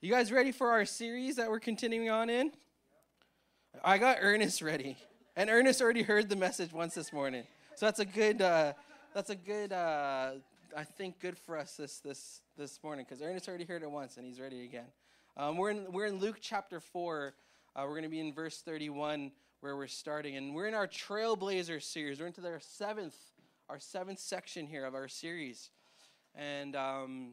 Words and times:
You 0.00 0.12
guys 0.12 0.30
ready 0.30 0.52
for 0.52 0.70
our 0.70 0.84
series 0.84 1.34
that 1.36 1.50
we're 1.50 1.58
continuing 1.58 2.08
on 2.08 2.30
in? 2.30 2.52
I 3.82 3.98
got 3.98 4.18
Ernest 4.20 4.62
ready, 4.62 4.96
and 5.34 5.50
Ernest 5.50 5.82
already 5.82 6.02
heard 6.02 6.28
the 6.28 6.36
message 6.36 6.72
once 6.72 6.94
this 6.94 7.12
morning, 7.12 7.42
so 7.74 7.86
that's 7.86 7.98
a 7.98 8.04
good. 8.04 8.40
Uh, 8.40 8.74
that's 9.12 9.30
a 9.30 9.34
good. 9.34 9.72
Uh, 9.72 10.34
I 10.76 10.84
think 10.84 11.18
good 11.18 11.36
for 11.36 11.58
us 11.58 11.74
this 11.74 11.98
this 11.98 12.42
this 12.56 12.78
morning 12.84 13.06
because 13.08 13.20
Ernest 13.20 13.48
already 13.48 13.64
heard 13.64 13.82
it 13.82 13.90
once 13.90 14.18
and 14.18 14.24
he's 14.24 14.38
ready 14.38 14.62
again. 14.62 14.86
Um, 15.36 15.56
we're 15.56 15.70
in 15.70 15.90
we're 15.90 16.06
in 16.06 16.20
Luke 16.20 16.36
chapter 16.40 16.78
four. 16.78 17.34
Uh, 17.74 17.82
we're 17.82 17.94
going 17.94 18.04
to 18.04 18.08
be 18.08 18.20
in 18.20 18.32
verse 18.32 18.60
thirty-one 18.60 19.32
where 19.62 19.76
we're 19.76 19.88
starting, 19.88 20.36
and 20.36 20.54
we're 20.54 20.68
in 20.68 20.74
our 20.74 20.86
Trailblazer 20.86 21.82
series. 21.82 22.20
We're 22.20 22.28
into 22.28 22.46
our 22.46 22.60
seventh 22.60 23.16
our 23.68 23.80
seventh 23.80 24.20
section 24.20 24.68
here 24.68 24.84
of 24.84 24.94
our 24.94 25.08
series, 25.08 25.70
and. 26.36 26.76
Um, 26.76 27.32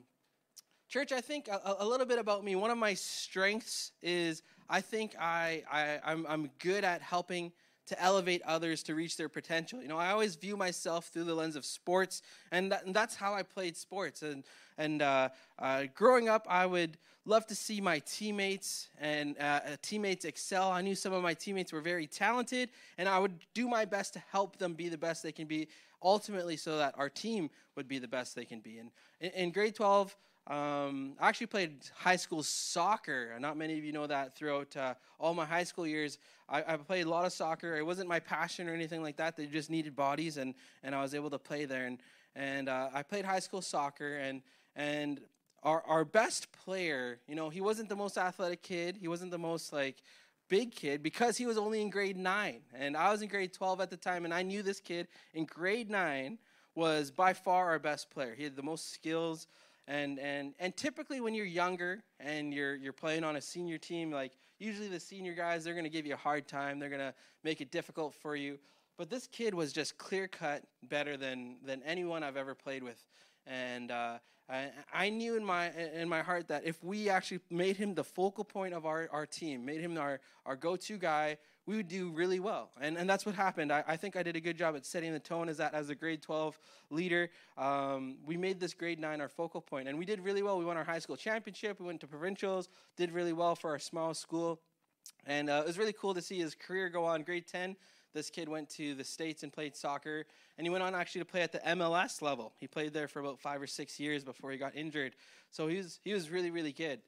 Church, 0.88 1.12
I 1.12 1.22
think 1.22 1.48
a, 1.48 1.76
a, 1.80 1.86
little 1.86 2.06
bit 2.06 2.20
about 2.20 2.44
me. 2.44 2.56
One 2.56 2.70
of 2.70 2.78
my 2.78 2.94
strengths 2.94 3.92
is 4.04 4.44
I 4.70 4.82
think 4.82 5.16
I, 5.20 5.64
I, 5.72 6.00
I'm, 6.06 6.26
I'm 6.28 6.50
good 6.60 6.84
at 6.84 7.02
helping 7.02 7.52
to 7.88 8.02
elevate 8.02 8.42
others 8.44 8.84
to 8.84 8.96
reach 8.96 9.18
their 9.18 9.30
potential. 9.30 9.82
You 9.82 9.88
know, 9.88 9.98
I 9.98 10.12
always 10.12 10.36
view 10.36 10.58
myself 10.58 11.08
through 11.08 11.26
the 11.26 11.36
lens 11.36 11.56
of 11.56 11.66
sports, 11.66 12.22
and, 12.52 12.74
and 12.86 12.96
that's 12.96 13.16
how 13.16 13.34
I 13.34 13.44
played 13.44 13.78
sports. 13.78 14.22
And, 14.22 14.44
and 14.78 15.02
uh, 15.02 15.30
uh, 15.60 15.84
growing 15.94 16.30
up, 16.30 16.46
I 16.50 16.66
would 16.66 16.98
love 17.26 17.46
to 17.48 17.56
see 17.56 17.82
my 17.82 18.00
teammates 18.00 18.90
and 19.00 19.36
uh, 19.40 19.42
uh 19.42 19.60
teammates 19.82 20.26
excel. 20.26 20.72
I 20.72 20.82
knew 20.82 20.94
some 20.94 21.14
of 21.14 21.24
my 21.24 21.34
teammates 21.34 21.74
were 21.74 21.82
very 21.82 22.08
talented, 22.08 22.70
and 22.98 23.10
I 23.10 23.20
would 23.20 23.34
do 23.54 23.68
my 23.68 23.86
best 23.86 24.14
to 24.14 24.24
help 24.32 24.58
them 24.58 24.74
be 24.74 24.90
the 24.90 24.98
best 24.98 25.24
they 25.24 25.32
can 25.32 25.48
be, 25.48 25.68
ultimately, 26.02 26.58
so 26.58 26.78
that 26.78 26.94
our 26.98 27.10
team 27.10 27.50
would 27.76 27.88
be 27.88 28.00
the 28.00 28.08
best 28.08 28.36
they 28.36 28.46
can 28.46 28.60
be. 28.60 28.80
And 28.80 28.92
in, 29.20 29.32
in 29.32 29.52
grade 29.52 29.76
12, 29.76 30.16
um, 30.48 31.14
I 31.20 31.30
actually 31.30 31.48
played 31.48 31.72
high 31.96 32.18
school 32.18 32.44
soccer. 32.44 33.36
Not 33.40 33.58
many 33.58 33.80
of 33.80 33.84
you 33.84 33.92
know 33.92 34.06
that 34.06 34.36
throughout 34.36 34.78
uh, 34.78 34.94
all 35.20 35.34
my 35.34 35.46
high 35.46 35.64
school 35.64 35.88
years. 35.88 36.20
I, 36.48 36.64
I, 36.74 36.78
played 36.78 37.08
a 37.08 37.10
lot 37.10 37.26
of 37.26 37.34
soccer. 37.34 37.76
It 37.78 37.86
wasn't 37.86 38.08
my 38.08 38.20
passion 38.20 38.70
or 38.70 38.74
anything 38.74 39.02
like 39.02 39.18
that. 39.18 39.36
They 39.36 39.48
just 39.48 39.72
needed 39.72 39.96
bodies, 39.96 40.38
and, 40.38 40.54
and 40.84 40.94
I 40.94 41.02
was 41.02 41.16
able 41.16 41.32
to 41.32 41.40
play 41.40 41.66
there. 41.66 41.88
And, 41.88 41.98
and 42.36 42.70
uh, 42.70 42.90
I 42.94 43.02
played 43.02 43.26
high 43.26 43.40
school 43.40 43.64
soccer, 43.64 44.18
and, 44.18 44.44
and 44.76 45.20
our, 45.64 45.82
our 45.88 46.06
best 46.06 46.52
player, 46.52 47.18
you 47.28 47.34
know, 47.34 47.50
he 47.50 47.62
wasn't 47.62 47.90
the 47.90 47.96
most 47.96 48.16
athletic 48.16 48.62
kid. 48.62 48.98
He 49.02 49.08
wasn't 49.08 49.32
the 49.32 49.40
most, 49.40 49.74
like, 49.74 49.96
big 50.48 50.76
kid 50.76 51.02
because 51.02 51.38
he 51.38 51.48
was 51.48 51.58
only 51.58 51.82
in 51.82 51.90
grade 51.90 52.18
9. 52.18 52.60
And 52.76 52.96
I 52.96 53.12
was 53.12 53.24
in 53.24 53.30
grade 53.30 53.52
12 53.52 53.82
at 53.82 53.90
the 53.90 53.98
time, 53.98 54.26
and 54.26 54.34
I 54.34 54.44
knew 54.44 54.62
this 54.62 54.80
kid 54.80 55.08
in 55.34 55.46
grade 55.46 55.90
9 55.90 56.38
was 56.76 57.10
by 57.10 57.34
far 57.34 57.70
our 57.70 57.80
best 57.80 58.12
player. 58.12 58.36
He 58.36 58.44
had 58.44 58.56
the 58.56 58.62
most 58.62 58.94
skills 58.94 59.48
and 59.88 60.20
and 60.20 60.54
and 60.60 60.76
typically 60.76 61.22
when 61.22 61.34
you're 61.34 61.46
younger 61.46 62.04
and 62.20 62.54
you're 62.54 62.76
you're 62.76 62.94
playing 62.94 63.24
on 63.24 63.36
a 63.36 63.42
senior 63.42 63.78
team 63.78 64.12
like 64.12 64.32
usually 64.58 64.88
the 64.88 65.00
senior 65.00 65.34
guys 65.34 65.64
they're 65.64 65.74
going 65.74 65.84
to 65.84 65.90
give 65.90 66.06
you 66.06 66.14
a 66.14 66.18
hard 66.18 66.48
time. 66.48 66.80
They're 66.80 66.90
going 66.90 67.02
to 67.02 67.14
make 67.44 67.62
it 67.62 67.72
difficult 67.72 68.14
for 68.14 68.36
you. 68.36 68.58
But 68.98 69.10
this 69.10 69.28
kid 69.28 69.54
was 69.54 69.74
just 69.74 69.98
clear 69.98 70.28
cut 70.28 70.64
better 70.84 71.18
than 71.18 71.58
than 71.64 71.84
anyone 71.84 72.24
i've 72.24 72.38
ever 72.38 72.56
played 72.56 72.84
with. 72.84 73.04
And 73.46 73.92
uh, 73.92 74.18
I, 74.50 74.70
I, 74.94 75.10
knew 75.10 75.36
in 75.36 75.46
my 75.46 75.72
in 75.72 76.08
my 76.08 76.22
heart 76.22 76.48
that 76.48 76.66
if 76.66 76.84
we 76.84 77.10
actually 77.10 77.42
made 77.50 77.78
him 77.78 77.94
the 77.94 78.04
focal 78.04 78.44
point 78.44 78.74
of 78.74 78.86
our, 78.86 79.10
our 79.12 79.26
team 79.26 79.66
made 79.66 79.82
him 79.82 79.98
our, 79.98 80.20
our 80.46 80.56
go-to 80.56 80.98
guy 80.98 81.38
we 81.66 81.76
would 81.76 81.88
do 81.88 82.12
really 82.12 82.40
well. 82.40 82.70
And, 82.80 82.98
and 82.98 83.10
that's 83.10 83.26
what 83.26 83.36
happened. 83.36 83.72
I, 83.72 83.84
I 83.88 83.98
think 83.98 84.16
I 84.16 84.24
did 84.24 84.36
a 84.36 84.40
good 84.40 84.58
job 84.58 84.76
at 84.76 84.86
setting 84.86 85.12
the 85.14 85.20
tone 85.20 85.50
as 85.50 85.58
that 85.58 85.74
as 85.74 85.90
a 85.90 85.96
grade 85.96 86.22
12 86.22 86.60
leader. 86.92 87.30
Um, 87.58 88.18
we 88.26 88.38
made 88.38 88.60
this 88.60 88.74
grade 88.74 89.00
9 89.00 89.20
our 89.22 89.30
focal 89.30 89.62
point, 89.62 89.88
and 89.88 89.98
we 89.98 90.06
did 90.06 90.20
really 90.20 90.44
well. 90.44 90.58
We 90.58 90.66
won 90.66 90.78
our 90.78 90.84
high 90.84 91.00
school 91.00 91.18
championship. 91.18 91.80
We 91.80 91.86
went 91.86 92.02
to 92.02 92.08
provincials, 92.08 92.70
did 92.98 93.12
really 93.12 93.34
well 93.34 93.56
for 93.56 93.72
our 93.72 93.80
small 93.80 94.14
school. 94.14 94.60
And 95.26 95.50
uh, 95.50 95.62
it 95.64 95.68
was 95.68 95.78
really 95.78 95.94
cool 95.94 96.14
to 96.14 96.22
see 96.22 96.40
his 96.40 96.56
career 96.56 96.90
go 96.90 97.06
on. 97.06 97.24
Grade 97.24 97.48
10, 97.48 97.76
this 98.14 98.30
kid 98.30 98.48
went 98.48 98.70
to 98.72 98.94
the 98.94 99.04
States 99.04 99.42
and 99.44 99.52
played 99.52 99.76
soccer. 99.76 100.26
And 100.58 100.66
he 100.66 100.70
went 100.70 100.84
on 100.84 100.94
actually 100.94 101.22
to 101.22 101.26
play 101.26 101.42
at 101.42 101.52
the 101.52 101.60
MLS 101.60 102.22
level. 102.22 102.54
He 102.60 102.68
played 102.68 102.94
there 102.94 103.08
for 103.08 103.20
about 103.20 103.40
five 103.40 103.62
or 103.62 103.68
six 103.68 104.00
years 104.00 104.24
before 104.24 104.52
he 104.52 104.58
got 104.58 104.76
injured. 104.76 105.16
So 105.50 105.68
he 105.68 105.78
was, 105.78 106.00
he 106.04 106.14
was 106.14 106.30
really, 106.30 106.52
really 106.52 106.74
good. 106.74 107.02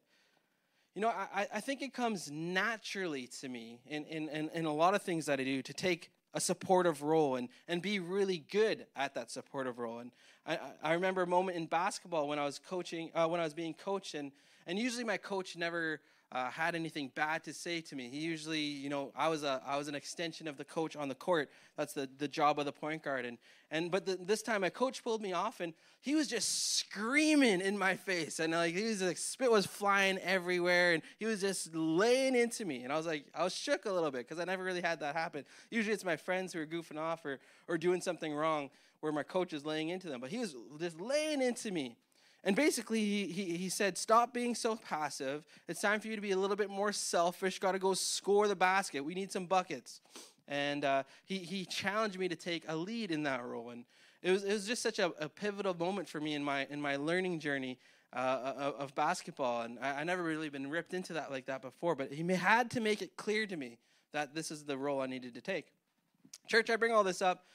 You 0.98 1.02
know, 1.02 1.10
I, 1.10 1.46
I 1.54 1.60
think 1.60 1.84
it 1.84 1.94
comes 1.94 2.32
naturally 2.32 3.28
to 3.42 3.48
me 3.48 3.82
in, 3.86 4.04
in, 4.06 4.30
in, 4.30 4.50
in 4.50 4.66
a 4.66 4.74
lot 4.74 4.96
of 4.96 5.04
things 5.04 5.28
that 5.28 5.40
I 5.40 5.44
do 5.44 5.62
to 5.62 5.72
take 5.72 6.10
a 6.34 6.42
supportive 6.42 7.04
role 7.04 7.36
and, 7.36 7.50
and 7.68 7.84
be 7.84 8.00
really 8.00 8.40
good 8.52 8.88
at 8.96 9.14
that 9.14 9.30
supportive 9.30 9.78
role. 9.78 10.00
And 10.00 10.10
I, 10.48 10.58
I 10.82 10.94
remember 10.94 11.22
a 11.22 11.28
moment 11.28 11.56
in 11.56 11.68
basketball 11.68 12.28
when 12.28 12.40
I 12.40 12.46
was 12.46 12.58
coaching, 12.58 13.12
uh, 13.14 13.28
when 13.28 13.40
I 13.40 13.44
was 13.44 13.54
being 13.54 13.76
coached, 13.76 14.16
and, 14.16 14.32
and 14.66 14.80
usually 14.80 15.04
my 15.04 15.18
coach 15.18 15.56
never 15.56 16.02
uh, 16.32 16.50
had 16.50 16.76
anything 16.76 17.10
bad 17.16 17.44
to 17.46 17.54
say 17.54 17.80
to 17.80 17.96
me. 17.96 18.10
He 18.10 18.18
usually, 18.18 18.60
you 18.60 18.90
know, 18.90 19.12
I 19.16 19.30
was 19.30 19.44
a 19.44 19.62
I 19.66 19.78
was 19.78 19.88
an 19.88 19.96
extension 19.96 20.48
of 20.48 20.58
the 20.58 20.66
coach 20.66 20.96
on 20.96 21.08
the 21.08 21.16
court. 21.16 21.50
That's 21.78 21.94
the, 21.94 22.10
the 22.18 22.28
job 22.28 22.60
of 22.60 22.66
the 22.66 22.72
point 22.74 23.04
guard. 23.04 23.26
And 23.26 23.38
and 23.72 23.90
but 23.90 24.06
the, 24.06 24.18
this 24.18 24.42
time 24.42 24.62
my 24.62 24.70
coach 24.70 25.04
pulled 25.04 25.22
me 25.22 25.32
off, 25.32 25.62
and 25.62 25.74
he 26.02 26.16
was 26.16 26.28
just 26.28 26.78
screaming 26.78 27.62
in 27.62 27.78
my 27.78 27.96
face, 27.96 28.40
and 28.40 28.52
like 28.52 28.76
he 28.76 28.84
was 28.84 29.02
like 29.02 29.18
spit 29.18 29.50
was 29.50 29.66
flying 29.66 30.18
everywhere, 30.20 30.94
and 30.94 31.04
he 31.18 31.26
was 31.26 31.40
just 31.40 31.74
laying 31.74 32.36
into 32.36 32.66
me. 32.66 32.84
And 32.84 32.92
I 32.92 32.98
was 32.98 33.06
like, 33.06 33.26
I 33.34 33.44
was 33.46 33.56
shook 33.56 33.86
a 33.86 33.92
little 33.92 34.12
bit 34.12 34.28
because 34.28 34.40
I 34.42 34.46
never 34.46 34.64
really 34.64 34.82
had 34.82 35.00
that 35.00 35.16
happen. 35.16 35.46
Usually 35.70 35.94
it's 35.94 36.06
my 36.06 36.18
friends 36.18 36.52
who 36.52 36.60
are 36.60 36.66
goofing 36.66 37.00
off 37.00 37.26
or 37.26 37.40
or 37.70 37.78
doing 37.78 38.02
something 38.02 38.34
wrong 38.34 38.70
where 39.00 39.14
my 39.14 39.24
coach 39.24 39.54
is 39.54 39.66
laying 39.66 39.90
into 39.90 40.10
them, 40.10 40.20
but 40.20 40.30
he 40.30 40.40
was 40.40 40.56
just 40.80 41.00
laying 41.00 41.42
into 41.42 41.72
me. 41.72 41.96
And 42.44 42.56
basically, 42.56 43.00
he, 43.00 43.28
he, 43.28 43.58
he 43.58 43.70
said, 43.70 43.98
Stop 43.98 44.34
being 44.34 44.56
so 44.56 44.76
passive. 44.76 45.46
It's 45.68 45.82
time 45.82 46.00
for 46.00 46.08
you 46.08 46.16
to 46.16 46.22
be 46.22 46.32
a 46.32 46.38
little 46.38 46.56
bit 46.56 46.70
more 46.70 46.92
selfish. 46.94 47.60
Got 47.60 47.74
to 47.74 47.80
go 47.80 47.94
score 47.94 48.48
the 48.48 48.56
basket. 48.56 49.04
We 49.04 49.14
need 49.14 49.32
some 49.32 49.46
buckets. 49.46 50.02
And 50.48 50.86
uh, 50.86 51.04
he, 51.26 51.40
he 51.40 51.66
challenged 51.66 52.18
me 52.18 52.30
to 52.30 52.36
take 52.36 52.64
a 52.68 52.76
lead 52.76 53.12
in 53.12 53.24
that 53.24 53.44
role. 53.44 53.72
And 53.72 53.84
it 54.22 54.32
was, 54.32 54.44
it 54.44 54.54
was 54.54 54.66
just 54.66 54.82
such 54.82 55.00
a, 55.00 55.12
a 55.20 55.28
pivotal 55.28 55.74
moment 55.74 56.08
for 56.08 56.22
me 56.22 56.36
in 56.36 56.44
my, 56.44 56.66
in 56.70 56.82
my 56.82 56.96
learning 56.96 57.40
journey 57.40 57.78
uh, 58.14 58.54
of, 58.58 58.76
of, 58.76 58.96
basketball. 58.96 59.64
And 59.64 59.78
I, 59.82 60.00
I 60.00 60.04
never 60.06 60.24
really 60.24 60.50
been 60.50 60.70
ripped 60.70 60.94
into 60.94 61.14
that 61.14 61.32
like 61.32 61.48
that 61.48 61.62
before. 61.62 61.96
But 61.96 62.14
he 62.14 62.24
had 62.34 62.72
to 62.72 62.80
make 62.80 63.02
it 63.02 63.18
clear 63.18 63.46
to 63.46 63.58
me 63.58 63.78
that 64.14 64.34
this 64.34 64.52
is 64.52 64.64
the 64.64 64.78
role 64.78 65.02
I 65.02 65.08
needed 65.08 65.34
to 65.34 65.42
take. 65.42 65.68
Church, 66.48 66.70
I 66.70 66.78
bring 66.78 66.94
all 66.94 67.04
this 67.04 67.22
up 67.22 67.46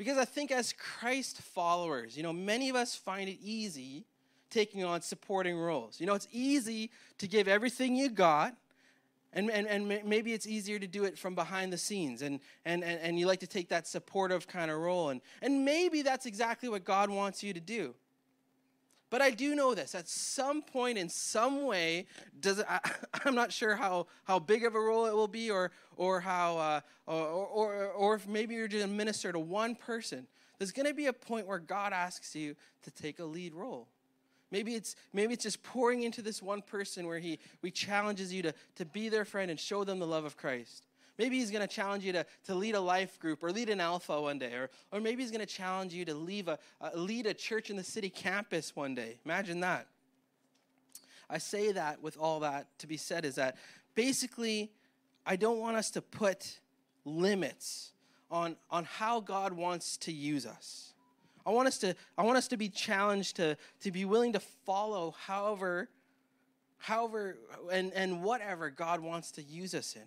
because 0.00 0.16
I 0.16 0.24
think 0.24 0.50
as 0.50 0.72
Christ 0.72 1.42
followers, 1.42 2.16
you 2.16 2.22
know, 2.22 2.32
many 2.32 2.70
of 2.70 2.74
us 2.74 2.96
find 2.96 3.28
it 3.28 3.36
easy 3.42 4.06
taking 4.48 4.82
on 4.82 5.02
supporting 5.02 5.58
roles. 5.58 6.00
You 6.00 6.06
know, 6.06 6.14
it's 6.14 6.26
easy 6.32 6.90
to 7.18 7.28
give 7.28 7.46
everything 7.48 7.94
you 7.94 8.08
got, 8.08 8.56
and, 9.34 9.50
and, 9.50 9.66
and 9.66 9.86
maybe 10.06 10.32
it's 10.32 10.46
easier 10.46 10.78
to 10.78 10.86
do 10.86 11.04
it 11.04 11.18
from 11.18 11.34
behind 11.34 11.70
the 11.70 11.76
scenes, 11.76 12.22
and, 12.22 12.40
and, 12.64 12.82
and, 12.82 12.98
and 13.02 13.18
you 13.18 13.26
like 13.26 13.40
to 13.40 13.46
take 13.46 13.68
that 13.68 13.86
supportive 13.86 14.48
kind 14.48 14.70
of 14.70 14.78
role. 14.78 15.10
And, 15.10 15.20
and 15.42 15.66
maybe 15.66 16.00
that's 16.00 16.24
exactly 16.24 16.70
what 16.70 16.82
God 16.82 17.10
wants 17.10 17.42
you 17.42 17.52
to 17.52 17.60
do. 17.60 17.94
But 19.10 19.20
I 19.20 19.30
do 19.32 19.56
know 19.56 19.74
this 19.74 19.94
at 19.96 20.08
some 20.08 20.62
point, 20.62 20.96
in 20.96 21.08
some 21.08 21.66
way, 21.66 22.06
does 22.40 22.62
I, 22.68 22.80
am 23.24 23.34
not 23.34 23.52
sure 23.52 23.74
how, 23.74 24.06
how 24.24 24.38
big 24.38 24.64
of 24.64 24.74
a 24.74 24.80
role 24.80 25.06
it 25.06 25.14
will 25.14 25.28
be, 25.28 25.50
or, 25.50 25.72
or, 25.96 26.20
how, 26.20 26.56
uh, 26.58 26.80
or, 27.06 27.26
or, 27.26 27.86
or 27.88 28.14
if 28.14 28.28
maybe 28.28 28.54
you're 28.54 28.68
just 28.68 28.84
a 28.84 28.88
minister 28.88 29.32
to 29.32 29.38
one 29.38 29.74
person. 29.74 30.26
There's 30.58 30.72
going 30.72 30.86
to 30.86 30.94
be 30.94 31.06
a 31.06 31.12
point 31.12 31.46
where 31.46 31.58
God 31.58 31.92
asks 31.92 32.36
you 32.36 32.54
to 32.82 32.90
take 32.90 33.18
a 33.18 33.24
lead 33.24 33.54
role. 33.54 33.88
Maybe 34.52 34.74
it's, 34.74 34.96
maybe 35.12 35.32
it's 35.32 35.44
just 35.44 35.62
pouring 35.62 36.02
into 36.02 36.22
this 36.22 36.42
one 36.42 36.60
person 36.60 37.06
where 37.06 37.18
he, 37.18 37.38
he 37.62 37.70
challenges 37.70 38.32
you 38.32 38.42
to, 38.42 38.54
to 38.76 38.84
be 38.84 39.08
their 39.08 39.24
friend 39.24 39.50
and 39.50 39.58
show 39.58 39.84
them 39.84 39.98
the 39.98 40.06
love 40.06 40.24
of 40.24 40.36
Christ. 40.36 40.86
Maybe 41.18 41.38
he's 41.38 41.50
going 41.50 41.66
to 41.66 41.72
challenge 41.72 42.04
you 42.04 42.12
to, 42.12 42.26
to 42.44 42.54
lead 42.54 42.74
a 42.74 42.80
life 42.80 43.18
group 43.18 43.42
or 43.42 43.52
lead 43.52 43.68
an 43.68 43.80
alpha 43.80 44.20
one 44.20 44.38
day. 44.38 44.52
Or, 44.54 44.70
or 44.92 45.00
maybe 45.00 45.22
he's 45.22 45.30
going 45.30 45.46
to 45.46 45.46
challenge 45.46 45.92
you 45.92 46.04
to 46.04 46.14
leave 46.14 46.48
a, 46.48 46.58
uh, 46.80 46.90
lead 46.94 47.26
a 47.26 47.34
church 47.34 47.70
in 47.70 47.76
the 47.76 47.84
city 47.84 48.10
campus 48.10 48.74
one 48.74 48.94
day. 48.94 49.18
Imagine 49.24 49.60
that. 49.60 49.86
I 51.28 51.38
say 51.38 51.72
that 51.72 52.02
with 52.02 52.16
all 52.18 52.40
that 52.40 52.66
to 52.78 52.86
be 52.86 52.96
said 52.96 53.24
is 53.24 53.36
that 53.36 53.56
basically, 53.94 54.72
I 55.24 55.36
don't 55.36 55.58
want 55.58 55.76
us 55.76 55.90
to 55.92 56.02
put 56.02 56.58
limits 57.04 57.92
on, 58.30 58.56
on 58.70 58.84
how 58.84 59.20
God 59.20 59.52
wants 59.52 59.96
to 59.98 60.12
use 60.12 60.46
us. 60.46 60.94
I 61.46 61.50
want 61.50 61.68
us 61.68 61.78
to, 61.78 61.94
I 62.18 62.22
want 62.22 62.36
us 62.36 62.48
to 62.48 62.56
be 62.56 62.68
challenged 62.68 63.36
to, 63.36 63.56
to 63.80 63.90
be 63.90 64.04
willing 64.04 64.32
to 64.34 64.40
follow 64.40 65.14
however, 65.26 65.88
however, 66.78 67.38
and, 67.72 67.92
and 67.92 68.22
whatever 68.22 68.70
God 68.70 69.00
wants 69.00 69.30
to 69.32 69.42
use 69.42 69.74
us 69.74 69.96
in. 69.96 70.02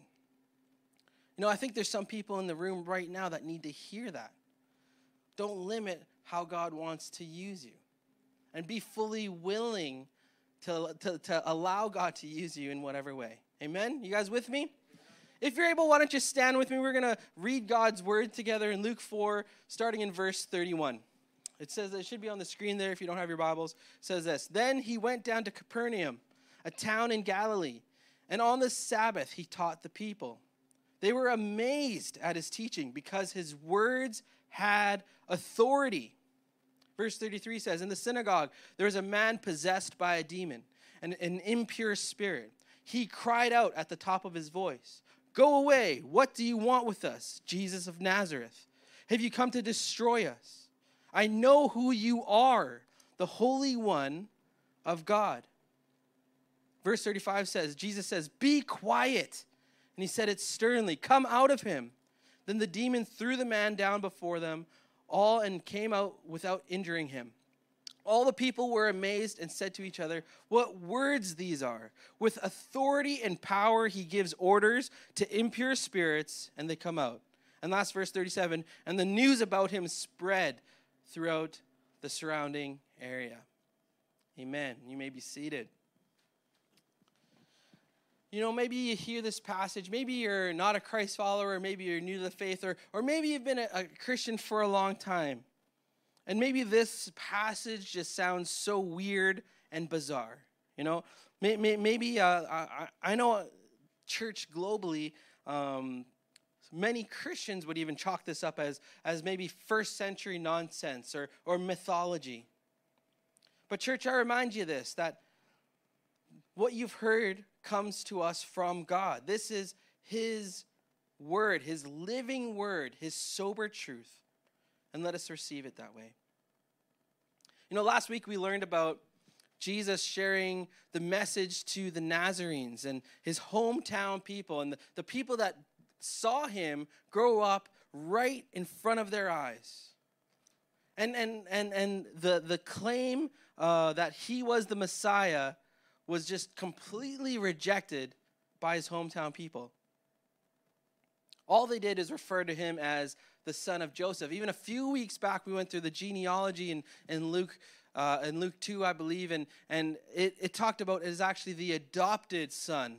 You 1.37 1.41
know, 1.41 1.49
I 1.49 1.55
think 1.55 1.73
there's 1.73 1.89
some 1.89 2.05
people 2.05 2.39
in 2.39 2.47
the 2.47 2.55
room 2.55 2.83
right 2.85 3.09
now 3.09 3.29
that 3.29 3.43
need 3.43 3.63
to 3.63 3.71
hear 3.71 4.11
that. 4.11 4.31
Don't 5.35 5.57
limit 5.57 6.03
how 6.23 6.45
God 6.45 6.73
wants 6.73 7.09
to 7.11 7.25
use 7.25 7.65
you. 7.65 7.73
And 8.53 8.67
be 8.67 8.79
fully 8.79 9.29
willing 9.29 10.07
to, 10.65 10.95
to, 10.99 11.17
to 11.17 11.51
allow 11.51 11.89
God 11.89 12.15
to 12.17 12.27
use 12.27 12.55
you 12.55 12.69
in 12.69 12.81
whatever 12.81 13.15
way. 13.15 13.39
Amen? 13.61 14.03
You 14.03 14.11
guys 14.11 14.29
with 14.29 14.47
me? 14.47 14.71
If 15.41 15.57
you're 15.57 15.65
able, 15.65 15.89
why 15.89 15.97
don't 15.97 16.13
you 16.13 16.19
stand 16.19 16.57
with 16.57 16.69
me? 16.69 16.79
We're 16.79 16.93
going 16.93 17.03
to 17.03 17.17
read 17.35 17.67
God's 17.67 18.01
word 18.01 18.31
together 18.31 18.71
in 18.71 18.81
Luke 18.81 19.01
4, 19.01 19.45
starting 19.67 20.01
in 20.01 20.11
verse 20.11 20.45
31. 20.45 20.99
It 21.59 21.71
says, 21.71 21.93
it 21.93 22.05
should 22.05 22.21
be 22.21 22.29
on 22.29 22.39
the 22.39 22.45
screen 22.45 22.77
there 22.77 22.91
if 22.91 23.01
you 23.01 23.07
don't 23.07 23.17
have 23.17 23.27
your 23.27 23.37
Bibles. 23.37 23.73
It 23.73 23.77
says 24.05 24.25
this 24.25 24.47
Then 24.47 24.79
he 24.79 24.97
went 24.97 25.23
down 25.23 25.43
to 25.45 25.51
Capernaum. 25.51 26.19
a 26.63 26.71
town 26.71 27.11
in 27.11 27.23
Galilee. 27.23 27.81
And 28.29 28.41
on 28.41 28.59
the 28.59 28.69
Sabbath, 28.69 29.33
he 29.33 29.43
taught 29.43 29.83
the 29.83 29.89
people. 29.89 30.39
They 31.03 31.11
were 31.11 31.27
amazed 31.27 32.17
at 32.21 32.37
his 32.37 32.49
teaching 32.49 32.91
because 32.91 33.33
his 33.33 33.57
words 33.57 34.23
had 34.47 35.03
authority. 35.27 36.15
Verse 36.95 37.17
33 37.17 37.59
says 37.59 37.81
In 37.81 37.89
the 37.89 37.95
synagogue, 37.97 38.51
there 38.77 38.85
was 38.85 38.95
a 38.95 39.01
man 39.01 39.37
possessed 39.37 39.97
by 39.97 40.15
a 40.15 40.23
demon, 40.23 40.63
an, 41.01 41.13
an 41.19 41.41
impure 41.41 41.97
spirit. 41.97 42.53
He 42.85 43.05
cried 43.05 43.51
out 43.51 43.73
at 43.75 43.89
the 43.89 43.97
top 43.97 44.23
of 44.23 44.33
his 44.33 44.47
voice, 44.47 45.01
Go 45.33 45.57
away! 45.57 46.01
What 46.09 46.33
do 46.33 46.45
you 46.45 46.55
want 46.55 46.85
with 46.85 47.03
us, 47.03 47.41
Jesus 47.45 47.85
of 47.87 47.99
Nazareth? 47.99 48.65
Have 49.07 49.19
you 49.19 49.29
come 49.29 49.51
to 49.51 49.61
destroy 49.61 50.25
us? 50.25 50.69
I 51.13 51.27
know 51.27 51.67
who 51.67 51.91
you 51.91 52.23
are, 52.23 52.79
the 53.17 53.25
Holy 53.25 53.75
One 53.75 54.29
of 54.85 55.03
God. 55.03 55.43
Verse 56.85 57.03
35 57.03 57.49
says, 57.49 57.75
Jesus 57.75 58.07
says, 58.07 58.29
Be 58.29 58.61
quiet. 58.61 59.43
And 59.95 60.03
he 60.03 60.07
said 60.07 60.29
it 60.29 60.41
sternly, 60.41 60.95
Come 60.95 61.25
out 61.27 61.51
of 61.51 61.61
him. 61.61 61.91
Then 62.45 62.57
the 62.57 62.67
demon 62.67 63.05
threw 63.05 63.37
the 63.37 63.45
man 63.45 63.75
down 63.75 64.01
before 64.01 64.39
them 64.39 64.65
all 65.07 65.39
and 65.39 65.63
came 65.63 65.93
out 65.93 66.15
without 66.27 66.63
injuring 66.67 67.09
him. 67.09 67.31
All 68.05 68.25
the 68.25 68.33
people 68.33 68.69
were 68.69 68.89
amazed 68.89 69.39
and 69.39 69.49
said 69.49 69.73
to 69.75 69.83
each 69.83 69.99
other, 69.99 70.25
What 70.49 70.79
words 70.79 71.35
these 71.35 71.63
are! 71.63 71.91
With 72.19 72.37
authority 72.43 73.21
and 73.23 73.41
power, 73.41 73.87
he 73.87 74.03
gives 74.03 74.33
orders 74.37 74.91
to 75.15 75.37
impure 75.37 75.75
spirits, 75.75 76.51
and 76.57 76.69
they 76.69 76.75
come 76.75 76.99
out. 76.99 77.21
And 77.61 77.71
last 77.71 77.93
verse 77.93 78.11
37 78.11 78.65
and 78.85 78.99
the 78.99 79.05
news 79.05 79.39
about 79.39 79.71
him 79.71 79.87
spread 79.87 80.59
throughout 81.05 81.61
the 82.01 82.09
surrounding 82.09 82.79
area. 82.99 83.37
Amen. 84.37 84.75
You 84.85 84.97
may 84.97 85.09
be 85.09 85.21
seated. 85.21 85.69
You 88.33 88.39
know, 88.39 88.51
maybe 88.51 88.75
you 88.75 88.95
hear 88.95 89.21
this 89.21 89.39
passage, 89.39 89.91
maybe 89.91 90.13
you're 90.13 90.53
not 90.53 90.75
a 90.75 90.79
Christ 90.79 91.17
follower, 91.17 91.59
maybe 91.59 91.83
you're 91.83 92.01
new 92.01 92.17
to 92.17 92.23
the 92.23 92.31
faith, 92.31 92.63
or, 92.63 92.77
or 92.91 93.03
maybe 93.03 93.27
you've 93.27 93.43
been 93.43 93.59
a, 93.59 93.67
a 93.71 93.83
Christian 93.83 94.39
for 94.39 94.61
a 94.61 94.67
long 94.67 94.95
time. 94.95 95.41
And 96.25 96.39
maybe 96.39 96.63
this 96.63 97.11
passage 97.15 97.91
just 97.91 98.15
sounds 98.15 98.49
so 98.49 98.79
weird 98.79 99.43
and 99.71 99.87
bizarre. 99.87 100.39
You 100.77 100.83
know, 100.83 101.03
maybe 101.41 102.19
uh, 102.19 102.41
I, 102.49 102.87
I 103.03 103.13
know 103.13 103.45
church 104.07 104.47
globally, 104.51 105.13
um, 105.45 106.03
many 106.71 107.03
Christians 107.03 107.67
would 107.67 107.77
even 107.77 107.95
chalk 107.95 108.25
this 108.25 108.43
up 108.43 108.59
as, 108.59 108.81
as 109.05 109.21
maybe 109.21 109.47
first 109.47 109.95
century 109.95 110.39
nonsense 110.39 111.13
or, 111.13 111.29
or 111.45 111.59
mythology. 111.59 112.47
But, 113.69 113.79
church, 113.79 114.07
I 114.07 114.13
remind 114.13 114.55
you 114.55 114.65
this 114.65 114.95
that 114.95 115.19
what 116.55 116.73
you've 116.73 116.93
heard 116.93 117.45
comes 117.63 118.03
to 118.05 118.21
us 118.21 118.43
from 118.43 118.83
God. 118.83 119.23
This 119.25 119.51
is 119.51 119.75
His 120.01 120.65
word, 121.19 121.63
His 121.63 121.85
living 121.87 122.55
word, 122.55 122.95
His 122.99 123.15
sober 123.15 123.69
truth. 123.69 124.19
And 124.93 125.03
let 125.03 125.15
us 125.15 125.29
receive 125.29 125.65
it 125.65 125.77
that 125.77 125.95
way. 125.95 126.13
You 127.69 127.75
know, 127.75 127.83
last 127.83 128.09
week 128.09 128.27
we 128.27 128.37
learned 128.37 128.61
about 128.61 128.99
Jesus 129.59 130.03
sharing 130.03 130.67
the 130.91 130.99
message 130.99 131.63
to 131.65 131.89
the 131.89 132.01
Nazarenes 132.01 132.85
and 132.85 133.01
his 133.21 133.39
hometown 133.39 134.23
people 134.23 134.61
and 134.61 134.73
the, 134.73 134.77
the 134.95 135.03
people 135.03 135.37
that 135.37 135.57
saw 135.99 136.47
him 136.47 136.85
grow 137.09 137.39
up 137.39 137.69
right 137.93 138.45
in 138.51 138.65
front 138.65 138.99
of 138.99 139.09
their 139.09 139.31
eyes. 139.31 139.89
And, 140.97 141.15
and, 141.15 141.47
and, 141.49 141.73
and 141.73 142.05
the, 142.13 142.43
the 142.45 142.57
claim 142.57 143.29
uh, 143.57 143.93
that 143.93 144.13
he 144.13 144.43
was 144.43 144.65
the 144.65 144.75
Messiah 144.75 145.53
was 146.07 146.25
just 146.25 146.55
completely 146.55 147.37
rejected 147.37 148.15
by 148.59 148.75
his 148.75 148.89
hometown 148.89 149.33
people. 149.33 149.71
All 151.47 151.67
they 151.67 151.79
did 151.79 151.99
is 151.99 152.11
refer 152.11 152.43
to 152.43 152.55
him 152.55 152.79
as 152.79 153.15
the 153.45 153.53
son 153.53 153.81
of 153.81 153.93
Joseph. 153.93 154.31
Even 154.31 154.49
a 154.49 154.53
few 154.53 154.89
weeks 154.89 155.17
back, 155.17 155.45
we 155.45 155.53
went 155.53 155.69
through 155.69 155.81
the 155.81 155.91
genealogy 155.91 156.71
in, 156.71 156.83
in 157.09 157.27
Luke. 157.27 157.57
Uh, 157.95 158.17
in 158.23 158.39
Luke 158.39 158.59
2, 158.59 158.83
I 158.83 158.91
believe, 158.91 159.29
and, 159.29 159.45
and 159.69 159.97
it, 160.15 160.35
it 160.41 160.51
talked 160.55 160.81
about 160.81 161.03
is 161.03 161.21
actually 161.21 161.53
the 161.53 161.73
adopted 161.73 162.51
son 162.51 162.97